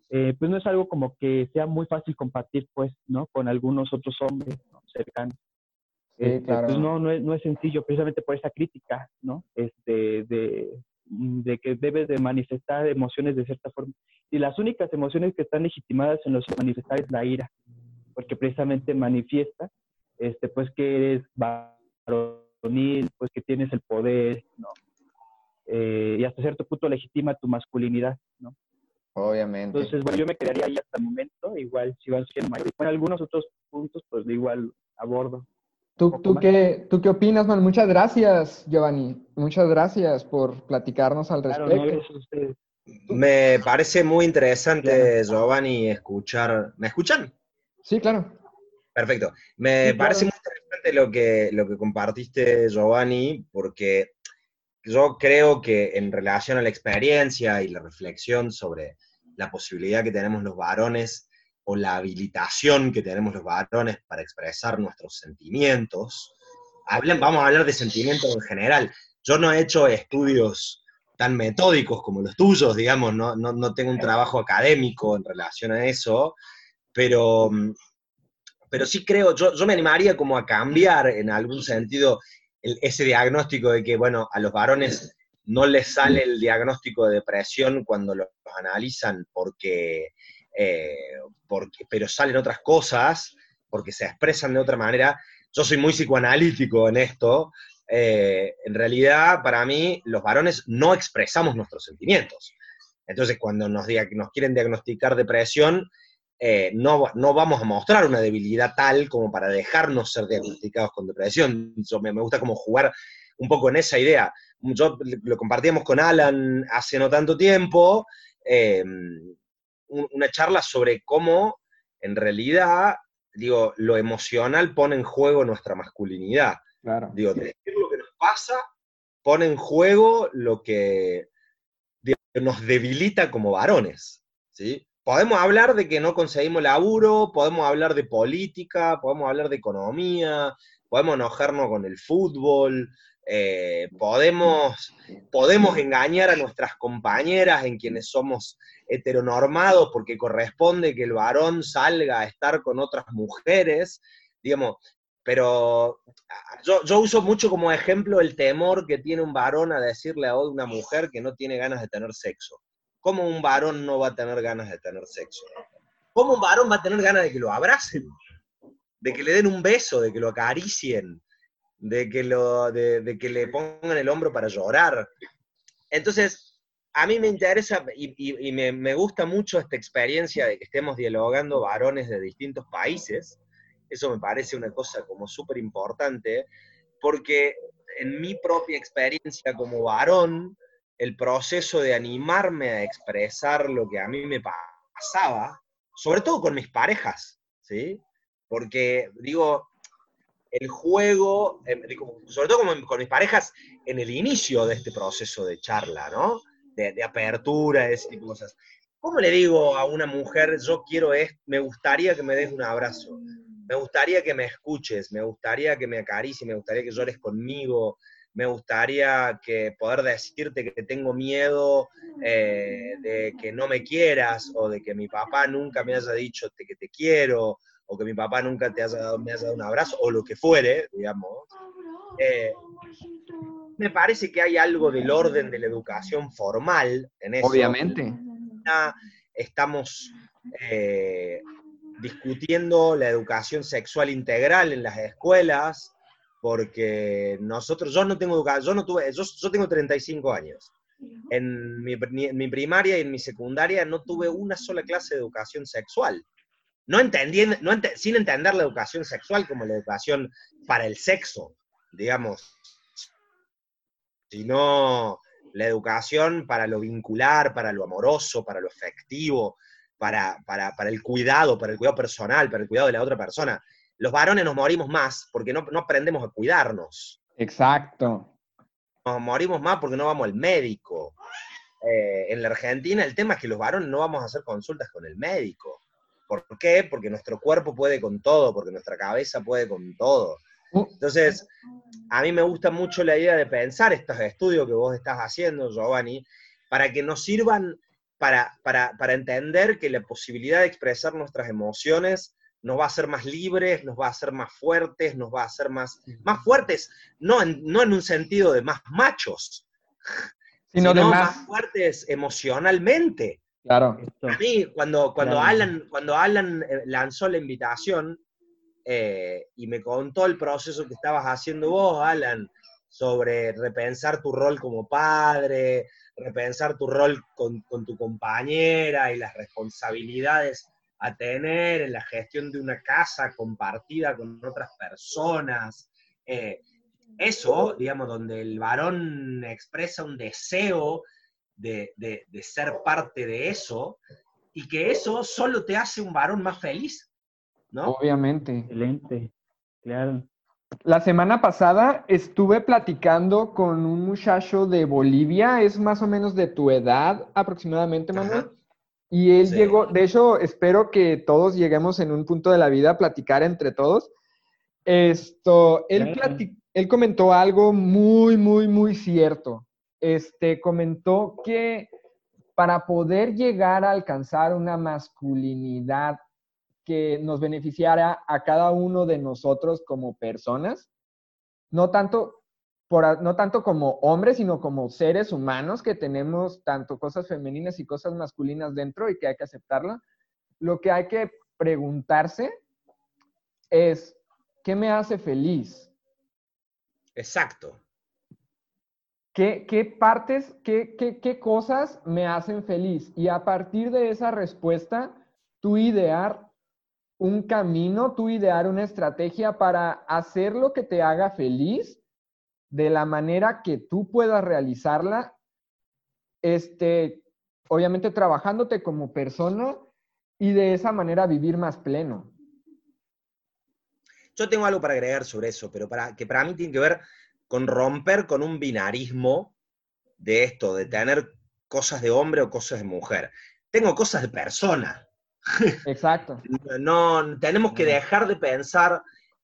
eh, 0.09 0.33
pues 0.37 0.49
no 0.49 0.57
es 0.57 0.65
algo 0.65 0.87
como 0.87 1.15
que 1.19 1.49
sea 1.53 1.65
muy 1.65 1.85
fácil 1.85 2.15
compartir, 2.15 2.67
pues, 2.73 2.93
¿no? 3.07 3.27
Con 3.27 3.47
algunos 3.47 3.91
otros 3.93 4.15
hombres 4.21 4.57
cercanos. 4.93 5.35
Este, 6.17 6.51
pues 6.51 6.79
no, 6.79 6.97
no 6.97 7.11
es, 7.11 7.21
no 7.21 7.33
es 7.33 7.41
sencillo, 7.43 7.83
precisamente 7.83 8.21
por 8.21 8.35
esa 8.35 8.49
crítica, 8.49 9.07
¿no? 9.21 9.43
Este, 9.53 10.23
de, 10.23 10.79
de 11.05 11.57
que 11.59 11.75
debes 11.75 12.07
de 12.07 12.17
manifestar 12.17 12.87
emociones 12.87 13.35
de 13.35 13.45
cierta 13.45 13.69
forma. 13.69 13.93
Y 14.31 14.39
las 14.39 14.57
únicas 14.57 14.91
emociones 14.93 15.35
que 15.35 15.43
están 15.43 15.63
legitimadas 15.63 16.19
en 16.25 16.33
los 16.33 16.45
manifestar 16.57 16.99
es 16.99 17.11
la 17.11 17.23
ira, 17.23 17.51
porque 18.13 18.35
precisamente 18.35 18.93
manifiesta, 18.93 19.69
este, 20.17 20.49
pues 20.49 20.69
que 20.75 20.95
eres 20.95 21.25
varonil, 21.35 23.09
pues 23.17 23.29
que 23.31 23.41
tienes 23.41 23.71
el 23.71 23.81
poder, 23.81 24.43
¿no? 24.57 24.69
Eh, 25.67 26.17
y 26.19 26.23
hasta 26.23 26.41
cierto 26.41 26.65
punto 26.65 26.89
legitima 26.89 27.35
tu 27.35 27.47
masculinidad, 27.47 28.17
¿no? 28.39 28.55
Obviamente. 29.19 29.79
Entonces, 29.79 30.03
bueno, 30.03 30.19
yo 30.19 30.25
me 30.27 30.35
quedaría 30.35 30.65
ahí 30.65 30.77
hasta 30.77 30.97
el 30.99 31.03
momento. 31.03 31.57
Igual, 31.57 31.97
si 32.03 32.11
van 32.11 32.23
siendo 32.27 32.51
mayores. 32.51 32.71
Bueno, 32.77 32.91
algunos 32.91 33.19
otros 33.19 33.47
puntos, 33.71 34.03
pues 34.09 34.23
igual 34.27 34.71
abordo. 34.95 35.47
¿Tú, 35.95 36.21
tú, 36.21 36.35
qué, 36.35 36.85
¿Tú 36.87 37.01
qué 37.01 37.09
opinas, 37.09 37.47
man? 37.47 37.63
Muchas 37.63 37.87
gracias, 37.87 38.63
Giovanni. 38.67 39.25
Muchas 39.35 39.67
gracias 39.67 40.23
por 40.23 40.61
platicarnos 40.67 41.31
al 41.31 41.41
respecto. 41.41 42.03
me 43.09 43.59
parece 43.65 44.03
muy 44.03 44.23
interesante, 44.23 45.23
Giovanni, 45.23 45.89
escuchar. 45.89 46.73
¿Me 46.77 46.85
escuchan? 46.85 47.33
Sí, 47.81 47.99
claro. 47.99 48.31
Perfecto. 48.93 49.33
Me 49.57 49.95
parece 49.95 50.25
muy 50.25 50.33
interesante 50.35 50.93
lo 50.93 51.09
que, 51.09 51.49
lo 51.53 51.67
que 51.67 51.77
compartiste, 51.77 52.69
Giovanni, 52.69 53.47
porque 53.51 54.11
yo 54.83 55.17
creo 55.19 55.59
que 55.59 55.93
en 55.95 56.11
relación 56.11 56.59
a 56.59 56.61
la 56.61 56.69
experiencia 56.69 57.63
y 57.63 57.69
la 57.69 57.79
reflexión 57.79 58.51
sobre 58.51 58.95
la 59.37 59.49
posibilidad 59.49 60.03
que 60.03 60.11
tenemos 60.11 60.43
los 60.43 60.57
varones 60.57 61.29
o 61.63 61.75
la 61.75 61.95
habilitación 61.97 62.91
que 62.91 63.01
tenemos 63.01 63.33
los 63.33 63.43
varones 63.43 63.99
para 64.07 64.21
expresar 64.21 64.79
nuestros 64.79 65.17
sentimientos. 65.17 66.33
vamos 67.19 67.43
a 67.43 67.47
hablar 67.47 67.65
de 67.65 67.73
sentimientos 67.73 68.33
en 68.33 68.41
general. 68.41 68.93
Yo 69.23 69.37
no 69.37 69.51
he 69.51 69.61
hecho 69.61 69.87
estudios 69.87 70.83
tan 71.17 71.35
metódicos 71.35 72.01
como 72.03 72.21
los 72.21 72.35
tuyos, 72.35 72.75
digamos, 72.75 73.13
no, 73.13 73.35
no, 73.35 73.73
tengo 73.73 73.91
un 73.91 73.99
trabajo 73.99 74.39
académico 74.39 75.15
en 75.15 75.23
relación 75.23 75.71
a 75.71 75.85
eso, 75.85 76.35
pero, 76.93 77.49
pero 78.69 78.85
sí 78.85 79.03
creo, 79.03 79.35
yo, 79.35 79.53
yo 79.53 79.65
me 79.65 79.73
animaría 79.73 80.15
como 80.15 80.37
a 80.37 80.45
cambiar 80.45 81.07
en 81.07 81.31
algún 81.31 81.63
sentido 81.63 82.19
ese 82.61 83.03
diagnóstico 83.03 83.71
de 83.71 83.83
que, 83.83 83.97
bueno, 83.97 84.29
a 84.31 84.39
los 84.39 84.51
varones 84.51 85.15
no 85.47 85.65
les 85.65 85.93
sale 85.93 86.23
el 86.23 86.39
diagnóstico 86.39 87.07
de 87.07 87.15
depresión 87.15 87.83
cuando 87.83 88.13
los, 88.13 88.27
analizan 88.57 89.25
porque, 89.31 90.09
eh, 90.57 90.97
porque, 91.47 91.85
pero 91.89 92.07
salen 92.07 92.37
otras 92.37 92.59
cosas, 92.59 93.35
porque 93.69 93.91
se 93.91 94.05
expresan 94.05 94.53
de 94.53 94.59
otra 94.59 94.77
manera. 94.77 95.19
Yo 95.53 95.63
soy 95.63 95.77
muy 95.77 95.93
psicoanalítico 95.93 96.89
en 96.89 96.97
esto. 96.97 97.51
Eh, 97.87 98.55
en 98.65 98.73
realidad, 98.73 99.41
para 99.41 99.65
mí, 99.65 100.01
los 100.05 100.21
varones 100.21 100.63
no 100.67 100.93
expresamos 100.93 101.55
nuestros 101.55 101.85
sentimientos. 101.85 102.53
Entonces, 103.07 103.37
cuando 103.39 103.69
nos, 103.69 103.87
nos 104.11 104.31
quieren 104.31 104.53
diagnosticar 104.53 105.15
depresión, 105.15 105.89
eh, 106.39 106.71
no, 106.73 107.05
no, 107.15 107.33
vamos 107.33 107.61
a 107.61 107.65
mostrar 107.65 108.05
una 108.05 108.19
debilidad 108.19 108.73
tal 108.75 109.07
como 109.07 109.31
para 109.31 109.47
dejarnos 109.47 110.11
ser 110.11 110.27
diagnosticados 110.27 110.91
con 110.91 111.07
depresión. 111.07 111.73
Yo, 111.77 112.01
me, 112.01 112.11
me, 112.11 112.21
gusta 112.21 112.37
como 112.37 112.53
jugar 112.53 112.93
un 113.37 113.47
poco 113.47 113.69
en 113.69 113.77
esa 113.77 113.97
idea 113.97 114.33
yo 114.59 114.97
lo 115.23 115.37
compartíamos 115.37 115.83
con 115.83 115.99
Alan 115.99 116.65
hace 116.71 116.99
no 116.99 117.09
tanto 117.09 117.37
tiempo, 117.37 118.05
em, 118.43 119.35
una 119.89 120.29
charla 120.29 120.61
sobre 120.61 121.01
cómo 121.03 121.59
en 121.99 122.15
realidad, 122.15 122.95
digo, 123.33 123.73
lo 123.77 123.97
emocional 123.97 124.73
pone 124.73 124.95
en 124.95 125.03
juego 125.03 125.45
nuestra 125.45 125.75
masculinidad. 125.75 126.55
Claro. 126.81 127.11
Digo, 127.13 127.33
decir 127.33 127.73
lo 127.79 127.89
que 127.89 127.97
nos 127.97 128.09
pasa 128.17 128.55
pone 129.23 129.45
en 129.45 129.57
juego 129.57 130.29
lo 130.33 130.63
que 130.63 131.29
nos 132.33 132.61
debilita 132.61 133.31
como 133.31 133.51
varones, 133.51 134.23
¿sí? 134.51 134.87
podemos 135.07 135.39
hablar 135.39 135.73
de 135.73 135.87
que 135.87 136.01
no 136.01 136.13
conseguimos 136.13 136.61
laburo, 136.61 137.31
podemos 137.33 137.65
hablar 137.65 137.95
de 137.95 138.03
política, 138.03 138.99
podemos 139.01 139.29
hablar 139.29 139.47
de 139.47 139.55
economía, 139.55 140.53
podemos 140.89 141.15
enojarnos 141.15 141.69
con 141.69 141.85
el 141.85 141.97
fútbol, 141.97 142.89
eh, 143.29 143.89
podemos, 143.99 144.95
podemos 145.31 145.77
engañar 145.77 146.29
a 146.29 146.37
nuestras 146.37 146.77
compañeras 146.77 147.65
en 147.65 147.77
quienes 147.77 148.09
somos 148.09 148.57
heteronormados 148.87 149.89
porque 149.91 150.17
corresponde 150.17 150.95
que 150.95 151.03
el 151.03 151.11
varón 151.11 151.61
salga 151.61 152.21
a 152.21 152.25
estar 152.25 152.61
con 152.61 152.79
otras 152.79 153.03
mujeres, 153.11 154.01
digamos, 154.41 154.77
pero 155.23 155.99
yo, 156.63 156.81
yo, 156.85 156.99
uso 157.01 157.21
mucho 157.21 157.49
como 157.49 157.69
ejemplo 157.69 158.21
el 158.21 158.37
temor 158.37 158.87
que 158.87 158.97
tiene 158.97 159.21
un 159.21 159.33
varón 159.33 159.73
a 159.73 159.81
decirle 159.81 160.27
a 160.29 160.37
una 160.37 160.65
mujer 160.65 161.09
que 161.11 161.19
no 161.19 161.35
tiene 161.35 161.57
ganas 161.57 161.81
de 161.81 161.89
tener 161.89 162.13
sexo. 162.13 162.55
¿Cómo 163.01 163.27
un 163.27 163.41
varón 163.41 163.85
no 163.85 163.99
va 163.99 164.07
a 164.07 164.15
tener 164.15 164.41
ganas 164.41 164.69
de 164.69 164.77
tener 164.77 165.05
sexo? 165.05 165.43
¿Cómo 166.13 166.35
un 166.35 166.39
varón 166.39 166.71
va 166.71 166.77
a 166.77 166.81
tener 166.81 167.01
ganas 167.01 167.23
de 167.23 167.33
que 167.33 167.39
lo 167.39 167.51
abracen? 167.51 168.07
De 169.01 169.11
que 169.11 169.21
le 169.21 169.33
den 169.33 169.47
un 169.47 169.61
beso, 169.61 169.99
de 169.99 170.13
que 170.13 170.19
lo 170.19 170.29
acaricien, 170.29 171.21
de 171.79 172.09
que, 172.09 172.23
lo, 172.23 172.71
de, 172.71 173.17
que 173.19 173.29
le 173.29 173.47
pongan 173.47 173.97
el 173.97 174.09
hombro 174.09 174.31
para 174.33 174.47
llorar. 174.47 175.07
Entonces, 175.89 176.59
a 176.93 177.05
mí 177.05 177.19
me 177.19 177.27
interesa 177.27 177.85
y, 177.95 178.51
me, 178.51 178.93
gusta 178.95 179.25
mucho 179.25 179.59
esta 179.59 179.75
experiencia 179.75 180.47
de 180.47 180.57
que 180.57 180.63
estemos 180.63 180.97
dialogando 180.97 181.61
varones 181.61 182.09
de 182.09 182.19
distintos 182.19 182.65
países. 182.71 183.39
Eso 183.89 184.09
me 184.09 184.19
parece 184.19 184.57
una 184.57 184.71
cosa 184.71 185.05
como 185.05 185.27
súper 185.27 185.59
importante, 185.59 186.45
porque 186.99 187.55
en 187.99 188.19
mi 188.19 188.35
propia 188.35 188.77
experiencia 188.77 189.53
como 189.53 189.83
varón, 189.83 190.57
el 190.97 191.15
proceso 191.15 191.79
de 191.79 191.93
animarme 191.93 192.69
a 192.69 192.83
expresar 192.83 193.69
lo 193.69 193.87
que 193.87 193.99
a 193.99 194.07
mí 194.07 194.25
me 194.25 194.41
pasaba, 194.41 195.61
sobre 195.95 196.21
todo 196.21 196.41
con 196.41 196.55
mis 196.55 196.69
parejas, 196.69 197.39
¿sí? 197.61 198.01
Porque, 198.47 199.11
digo, 199.21 199.67
el 200.51 200.67
juego, 200.67 201.61
em, 201.65 201.81
sobre 202.25 202.47
todo 202.47 202.85
con, 202.85 202.99
mis 202.99 203.07
parejas, 203.07 203.53
en 203.85 203.99
el 203.99 204.09
inicio 204.09 204.65
de 204.65 204.75
este 204.75 204.91
proceso 204.91 205.45
de 205.45 205.59
charla, 205.59 206.09
¿no? 206.09 206.41
De, 206.75 207.01
apertura, 207.03 207.89
ese 207.89 208.09
tipo 208.09 208.27
cosas. 208.27 208.55
¿Cómo 208.99 209.19
le 209.19 209.31
digo 209.31 209.77
a 209.77 209.85
una 209.85 210.05
mujer, 210.05 210.59
yo 210.59 210.83
quiero 210.87 211.13
esto, 211.13 211.39
me 211.45 211.59
gustaría 211.59 212.15
que 212.15 212.23
me 212.23 212.35
des 212.35 212.51
un 212.51 212.61
abrazo, 212.61 213.19
me 213.67 213.75
gustaría 213.75 214.23
que 214.23 214.33
me 214.33 214.45
escuches, 214.45 215.11
me 215.11 215.21
gustaría 215.21 215.77
que 215.77 215.87
me 215.87 215.99
acaricies, 215.99 216.47
me 216.47 216.55
gustaría 216.55 216.83
que 216.83 216.91
llores 216.91 217.17
conmigo, 217.17 217.97
me 218.33 218.45
gustaría 218.45 219.39
que 219.43 219.75
poder 219.79 220.03
decirte 220.03 220.73
que 220.73 220.83
tengo 220.83 221.13
miedo 221.13 221.89
eh, 222.23 222.93
de 223.01 223.33
que 223.39 223.51
no 223.51 223.67
me 223.67 223.83
quieras 223.83 224.51
o 224.55 224.69
de 224.69 224.81
que 224.81 224.93
mi 224.93 225.07
papá 225.07 225.47
nunca 225.47 225.83
me 225.83 225.95
haya 225.95 226.13
dicho 226.13 226.47
que 226.55 226.75
te 226.75 226.89
quiero 226.89 227.59
o 227.87 227.97
que 227.97 228.03
mi 228.03 228.13
papá 228.13 228.41
nunca 228.41 228.73
te 228.73 228.83
haya 228.83 228.97
dado, 228.97 229.19
me 229.19 229.31
haya 229.31 229.43
dado 229.43 229.55
un 229.55 229.61
abrazo 229.61 229.97
o 229.99 230.11
lo 230.11 230.23
que 230.23 230.35
fuere, 230.35 230.87
digamos. 230.91 231.31
Eh, 232.19 232.53
me 233.77 233.89
parece 233.89 234.31
que 234.31 234.41
hay 234.41 234.57
algo 234.57 234.91
del 234.91 235.09
orden 235.09 235.51
de 235.51 235.59
la 235.59 235.67
educación 235.67 236.31
formal 236.31 237.09
en 237.19 237.35
eso. 237.35 237.47
Obviamente. 237.47 238.13
Estamos 239.33 240.11
eh, 240.59 241.41
discutiendo 242.01 242.95
la 242.95 243.07
educación 243.07 243.63
sexual 243.63 244.09
integral 244.09 244.73
en 244.73 244.83
las 244.83 244.97
escuelas, 244.97 245.93
porque 246.41 247.37
nosotros, 247.39 247.93
yo 247.93 248.03
no 248.03 248.17
tengo 248.17 248.35
educación, 248.35 248.65
yo 248.65 248.73
no 248.73 248.85
tuve, 248.85 249.11
yo, 249.13 249.23
yo 249.23 249.51
tengo 249.51 249.67
35 249.67 250.33
años. 250.33 250.71
En 251.29 251.83
mi, 251.83 251.95
mi, 251.95 252.47
primaria 252.47 252.97
y 252.97 253.01
en 253.01 253.11
mi 253.11 253.19
secundaria 253.19 253.85
no 253.85 254.01
tuve 254.01 254.27
una 254.27 254.57
sola 254.57 254.81
clase 254.81 255.13
de 255.15 255.21
educación 255.21 255.65
sexual. 255.65 256.25
No 256.87 256.99
entendiendo, 256.99 257.57
no 257.61 257.71
sin 257.95 258.15
entender 258.15 258.55
la 258.55 258.63
educación 258.63 259.05
sexual 259.05 259.47
como 259.47 259.65
la 259.65 259.75
educación 259.75 260.31
para 260.65 260.85
el 260.85 260.97
sexo, 260.97 261.55
digamos, 261.91 262.57
sino 264.29 265.19
la 265.53 265.65
educación 265.67 266.47
para 266.47 266.67
lo 266.67 266.79
vincular, 266.79 267.53
para 267.53 267.71
lo 267.71 267.83
amoroso, 267.83 268.43
para 268.43 268.61
lo 268.61 268.67
efectivo, 268.67 269.57
para, 269.97 270.37
para, 270.45 270.75
para 270.75 270.89
el 270.89 271.01
cuidado, 271.01 271.57
para 271.57 271.73
el 271.73 271.77
cuidado 271.77 271.95
personal, 271.95 272.49
para 272.49 272.63
el 272.63 272.69
cuidado 272.69 272.87
de 272.87 272.93
la 272.93 273.03
otra 273.03 273.17
persona 273.17 273.61
los 273.97 274.11
varones 274.11 274.45
nos 274.45 274.55
morimos 274.55 274.87
más 274.87 275.29
porque 275.31 275.53
no, 275.53 275.65
aprendemos 275.75 276.23
a 276.23 276.29
cuidarnos. 276.29 277.21
Exacto. 277.37 278.33
Nos 279.05 279.19
morimos 279.19 279.61
más 279.61 279.77
porque 279.79 279.97
no 279.97 280.05
vamos 280.05 280.25
al 280.25 280.33
médico. 280.33 281.15
Eh, 281.81 282.33
en 282.33 282.41
la 282.41 282.49
Argentina 282.49 283.03
el 283.03 283.15
tema 283.15 283.35
es 283.35 283.39
que 283.39 283.47
los 283.47 283.57
varones 283.57 283.87
no 283.87 283.99
vamos 283.99 284.21
a 284.21 284.25
hacer 284.25 284.43
consultas 284.43 284.89
con 284.91 285.05
el 285.05 285.15
médico. 285.17 285.81
¿Por 286.27 286.45
qué? 286.59 286.87
Porque 286.89 287.09
nuestro 287.09 287.39
cuerpo 287.39 287.73
puede 287.73 288.01
con 288.01 288.21
todo, 288.21 288.53
porque 288.53 288.71
nuestra 288.71 288.97
cabeza 288.97 289.41
puede 289.41 289.67
con 289.67 289.95
todo. 289.95 290.37
Uh. 290.73 290.85
Entonces, 290.91 291.47
a 292.09 292.21
mí 292.21 292.31
me 292.31 292.41
gusta 292.41 292.69
mucho 292.71 293.03
la 293.03 293.17
idea 293.17 293.35
de 293.35 293.45
pensar 293.45 293.93
estos 293.93 294.19
estudios 294.19 294.67
que 294.67 294.73
vos 294.73 294.95
estás 294.95 295.17
haciendo, 295.19 295.71
Giovanni, 295.71 296.25
para 296.69 296.91
que 296.91 297.03
nos 297.03 297.23
sirvan 297.23 297.79
para, 298.17 298.57
para, 298.63 298.93
para 298.97 299.13
entender 299.13 299.79
que 299.79 299.89
la 299.89 300.01
posibilidad 300.01 300.61
de 300.61 300.67
expresar 300.67 301.13
nuestras 301.13 301.49
emociones 301.49 302.35
nos 302.61 302.79
va 302.79 302.85
a 302.85 302.87
hacer 302.87 303.07
más 303.07 303.25
libres, 303.25 303.83
nos 303.83 303.97
va 303.97 304.07
a 304.07 304.11
hacer 304.11 304.31
más 304.31 304.51
fuertes, 304.53 305.15
nos 305.15 305.33
va 305.33 305.43
a 305.43 305.45
hacer 305.45 305.69
más, 305.69 306.01
más 306.23 306.43
fuertes, 306.43 306.89
no 307.19 307.41
en, 307.41 307.63
no 307.63 307.83
en 307.83 307.93
un 307.93 308.01
sentido 308.01 308.51
de 308.51 308.61
más 308.61 308.81
machos, 308.89 309.67
sino, 310.73 310.93
de 310.93 311.03
más... 311.03 311.45
fuertes 311.45 312.05
emocionalmente. 312.09 313.41
Claro. 313.67 313.97
A 314.21 314.37
mí, 314.37 314.65
cuando, 314.73 315.13
cuando, 315.13 315.39
Alan, 315.39 315.87
cuando 315.89 316.15
Alan 316.15 316.63
eh, 316.63 316.83
lanzó 316.85 317.27
la 317.27 317.37
invitación 317.37 318.17
eh, 318.85 319.47
y 319.57 319.67
me 319.67 319.81
contó 319.81 320.25
el 320.25 320.37
proceso 320.37 320.87
que 320.87 320.93
estabas 320.93 321.25
haciendo 321.25 321.71
vos, 321.71 322.01
Alan, 322.05 322.49
sobre 322.87 323.51
repensar 323.51 324.21
tu 324.21 324.31
rol 324.31 324.59
como 324.59 324.87
padre, 324.87 325.87
repensar 326.15 326.77
tu 326.77 326.87
rol 326.87 327.21
con, 327.35 327.61
con 327.61 327.85
tu 327.85 327.97
compañera 327.97 329.11
y 329.11 329.17
las 329.17 329.33
responsabilidades 329.33 330.69
a 330.99 331.15
tener 331.15 331.81
en 331.81 331.91
la 331.91 332.01
gestión 332.01 332.51
de 332.51 332.59
una 332.59 332.81
casa 332.81 333.33
compartida 333.35 334.15
con 334.15 334.43
otras 334.43 334.69
personas. 334.79 335.89
Eh, 336.25 336.61
eso, 337.17 337.75
digamos, 337.77 338.07
donde 338.07 338.41
el 338.41 338.59
varón 338.59 339.43
expresa 339.43 340.03
un 340.03 340.17
deseo 340.17 341.03
de, 341.57 342.25
ser 342.41 342.81
parte 342.83 343.25
de 343.25 343.49
eso 343.49 343.99
y 344.53 344.67
que 344.67 344.91
eso 344.91 345.23
solo 345.23 345.65
te 345.65 345.75
hace 345.75 346.01
un 346.01 346.13
varón 346.13 346.41
más 346.41 346.59
feliz, 346.59 347.11
¿no? 347.71 347.91
Obviamente. 347.91 348.59
Excelente, 348.59 349.31
claro. 349.81 350.23
La 350.83 350.99
semana 350.99 351.41
pasada 351.41 352.05
estuve 352.07 352.61
platicando 352.61 353.53
con 353.53 353.85
un 353.85 354.05
muchacho 354.05 354.65
de 354.65 354.85
Bolivia, 354.85 355.61
es 355.61 355.79
más 355.79 356.01
o 356.01 356.07
menos 356.07 356.35
de 356.35 356.47
tu 356.47 356.69
edad 356.69 357.27
aproximadamente, 357.33 358.11
Manuel. 358.11 358.51
Y 359.09 359.31
él 359.31 359.49
llegó, 359.49 359.85
de 359.85 360.03
hecho, 360.03 360.37
espero 360.37 360.91
que 360.91 361.15
todos 361.15 361.55
lleguemos 361.55 362.01
en 362.01 362.11
un 362.11 362.25
punto 362.25 362.51
de 362.51 362.57
la 362.57 362.67
vida 362.67 362.91
a 362.91 362.97
platicar 362.97 363.43
entre 363.43 363.71
todos. 363.71 364.11
Esto, 364.83 365.85
él, 365.87 366.19
él 366.73 366.87
comentó 366.89 367.31
algo 367.31 367.71
muy, 367.71 368.35
muy, 368.35 368.67
muy 368.67 368.95
cierto. 368.95 369.66
Este, 369.99 370.61
comentó 370.61 371.41
que 371.43 371.89
para 372.55 372.85
poder 372.85 373.35
llegar 373.35 373.83
a 373.83 373.91
alcanzar 373.91 374.55
una 374.55 374.77
masculinidad 374.77 376.19
que 376.83 377.19
nos 377.21 377.39
beneficiara 377.39 378.23
a 378.27 378.43
cada 378.43 378.71
uno 378.71 379.05
de 379.05 379.17
nosotros 379.17 379.83
como 379.85 380.17
personas, 380.17 380.89
no 381.69 381.89
tanto 381.89 382.37
no 382.89 383.35
tanto 383.35 383.63
como 383.63 383.99
hombres, 384.01 384.37
sino 384.37 384.61
como 384.61 384.89
seres 384.89 385.33
humanos 385.33 385.83
que 385.83 385.93
tenemos 385.93 386.63
tanto 386.63 386.97
cosas 386.97 387.27
femeninas 387.27 387.79
y 387.79 387.85
cosas 387.85 388.13
masculinas 388.13 388.73
dentro 388.75 389.09
y 389.09 389.19
que 389.19 389.27
hay 389.27 389.35
que 389.35 389.43
aceptarla. 389.43 390.01
Lo 390.59 390.79
que 390.79 390.91
hay 390.91 391.07
que 391.07 391.29
preguntarse 391.57 392.49
es, 393.69 394.15
¿qué 394.63 394.75
me 394.75 394.89
hace 394.89 395.17
feliz? 395.17 395.91
Exacto. 397.13 397.77
¿Qué, 399.37 399.95
partes, 399.99 400.55
qué, 400.63 400.95
qué, 400.97 401.19
qué 401.19 401.39
cosas 401.39 402.01
me 402.05 402.25
hacen 402.25 402.63
feliz? 402.63 403.13
Y 403.15 403.27
a 403.27 403.45
partir 403.45 403.91
de 403.91 404.09
esa 404.09 404.31
respuesta, 404.31 405.13
tú 405.59 405.77
idear 405.77 406.49
un 407.19 407.43
camino, 407.43 408.15
tú 408.15 408.29
idear 408.29 408.65
una 408.65 408.81
estrategia 408.81 409.59
para 409.59 409.91
hacer 410.07 410.55
lo 410.55 410.73
que 410.73 410.81
te 410.81 411.03
haga 411.03 411.29
feliz 411.29 412.01
de 412.71 412.89
la 412.89 413.05
manera 413.05 413.61
que 413.61 413.77
tú 413.77 414.09
puedas 414.09 414.43
realizarla, 414.43 415.37
este, 416.41 417.23
obviamente 417.69 418.09
trabajándote 418.09 418.81
como 418.81 419.13
persona 419.13 419.77
y 420.39 420.51
de 420.53 420.73
esa 420.73 420.91
manera 420.91 421.27
vivir 421.27 421.57
más 421.57 421.77
pleno. 421.77 422.33
Yo 424.35 424.49
tengo 424.49 424.65
algo 424.65 424.81
para 424.81 424.95
agregar 424.95 425.25
sobre 425.25 425.49
eso, 425.49 425.71
pero 425.71 425.87
para, 425.87 426.15
que 426.15 426.25
para 426.25 426.43
mí 426.43 426.55
tiene 426.55 426.73
que 426.73 426.79
ver 426.79 427.01
con 427.47 427.67
romper 427.67 428.27
con 428.27 428.43
un 428.43 428.59
binarismo 428.59 429.55
de 430.17 430.43
esto, 430.43 430.75
de 430.75 430.85
tener 430.85 431.33
cosas 431.67 432.01
de 432.01 432.11
hombre 432.11 432.41
o 432.41 432.49
cosas 432.49 432.79
de 432.79 432.85
mujer. 432.85 433.31
Tengo 433.71 433.95
cosas 433.95 434.21
de 434.21 434.29
persona. 434.29 435.07
Exacto. 435.85 436.41
no, 436.79 437.39
tenemos 437.39 437.73
que 437.73 437.85
dejar 437.85 438.27
de 438.27 438.35
pensar, 438.35 439.01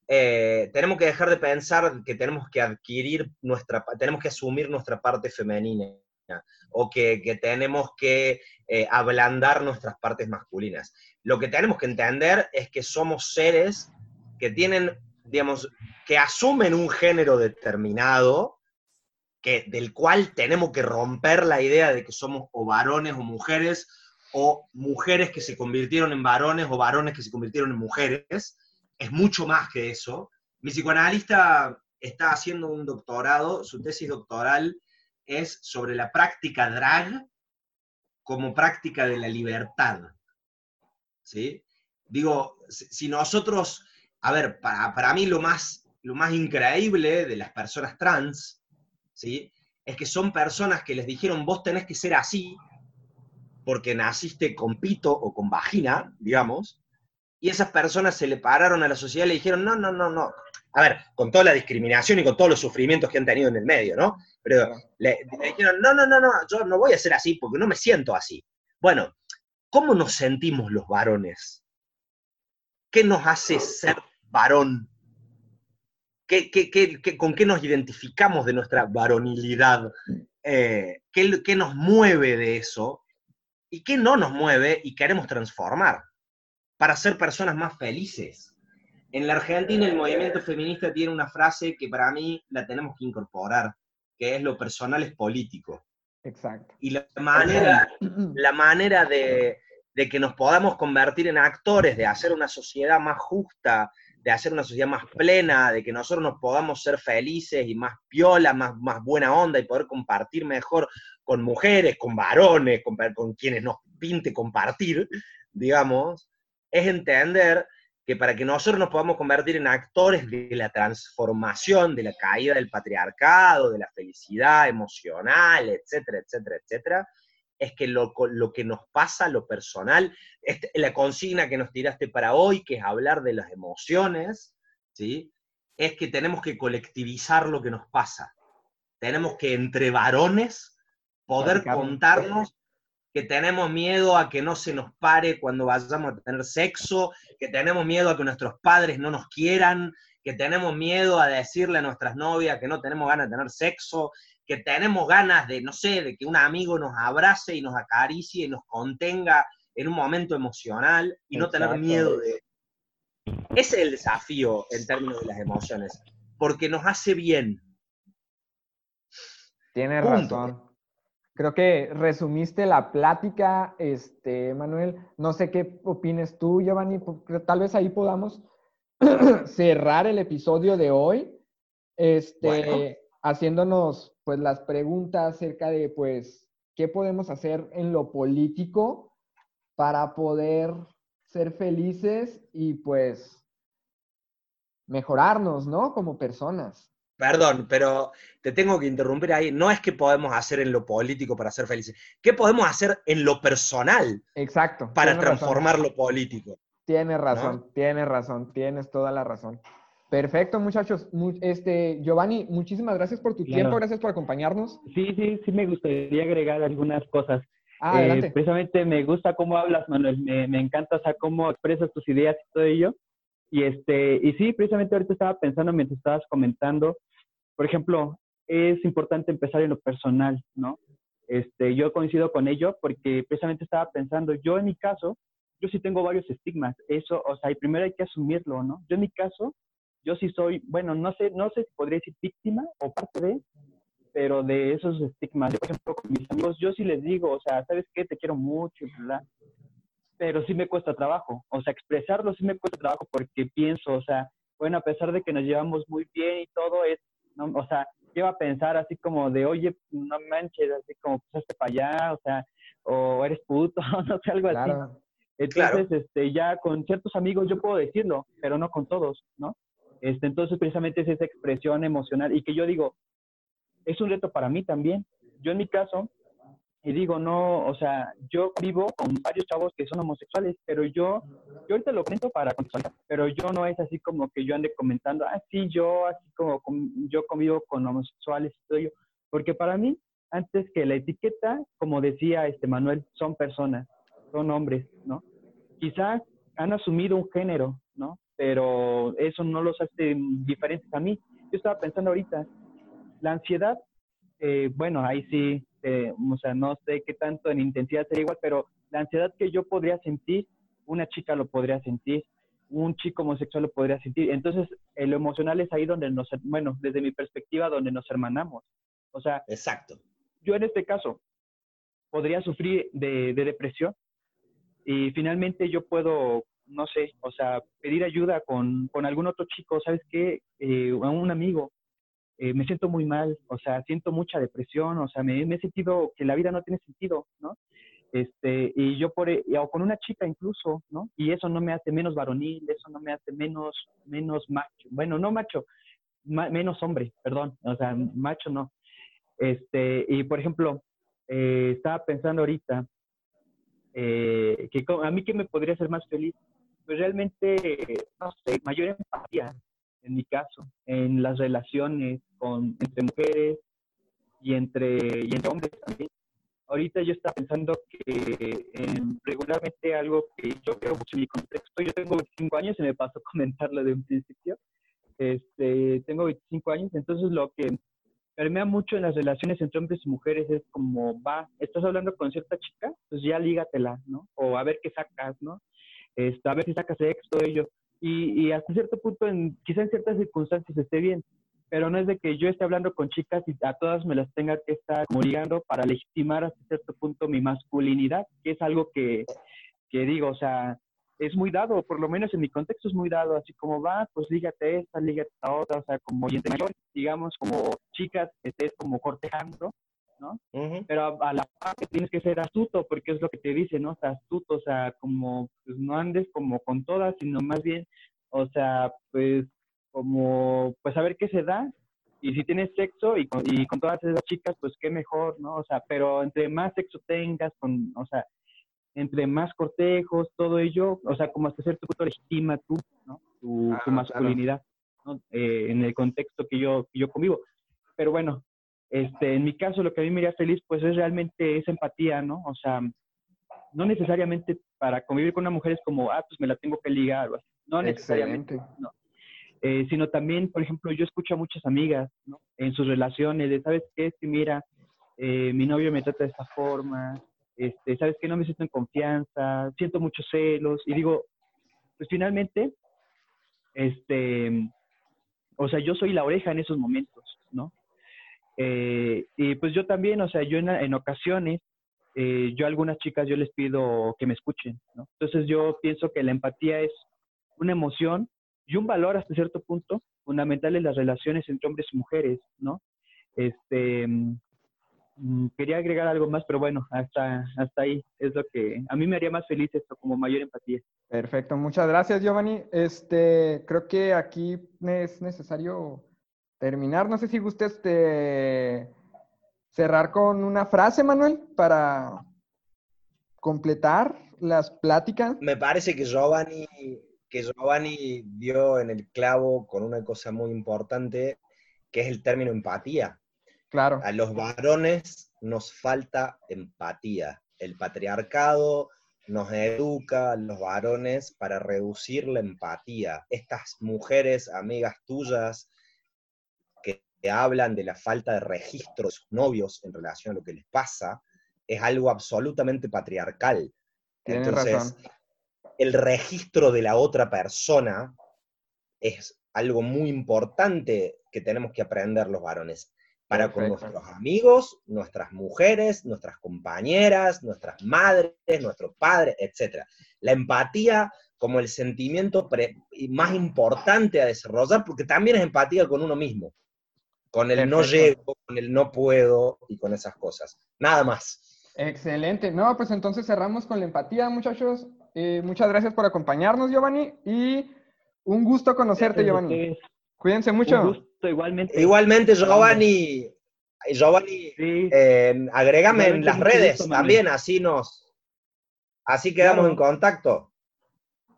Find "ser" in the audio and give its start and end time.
51.94-52.14, 66.98-67.14, 73.60-73.98, 86.96-87.18, 106.82-106.98, 191.24-191.52, 201.52-201.68, 412.22-412.40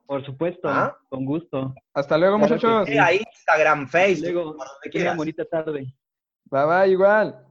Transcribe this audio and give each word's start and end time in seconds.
Por 0.06 0.24
supuesto, 0.26 0.68
¿Ah? 0.70 0.98
con 1.10 1.26
gusto. 1.26 1.74
Hasta 1.94 2.18
luego, 2.18 2.38
muchachos. 2.38 2.88
Instagram, 2.88 3.88
Facebook. 3.88 4.58
Luego, 4.94 5.16
bonita 5.16 5.46
tarde. 5.46 5.94
Bye 6.46 6.66
bye, 6.66 6.92
igual. 6.92 7.46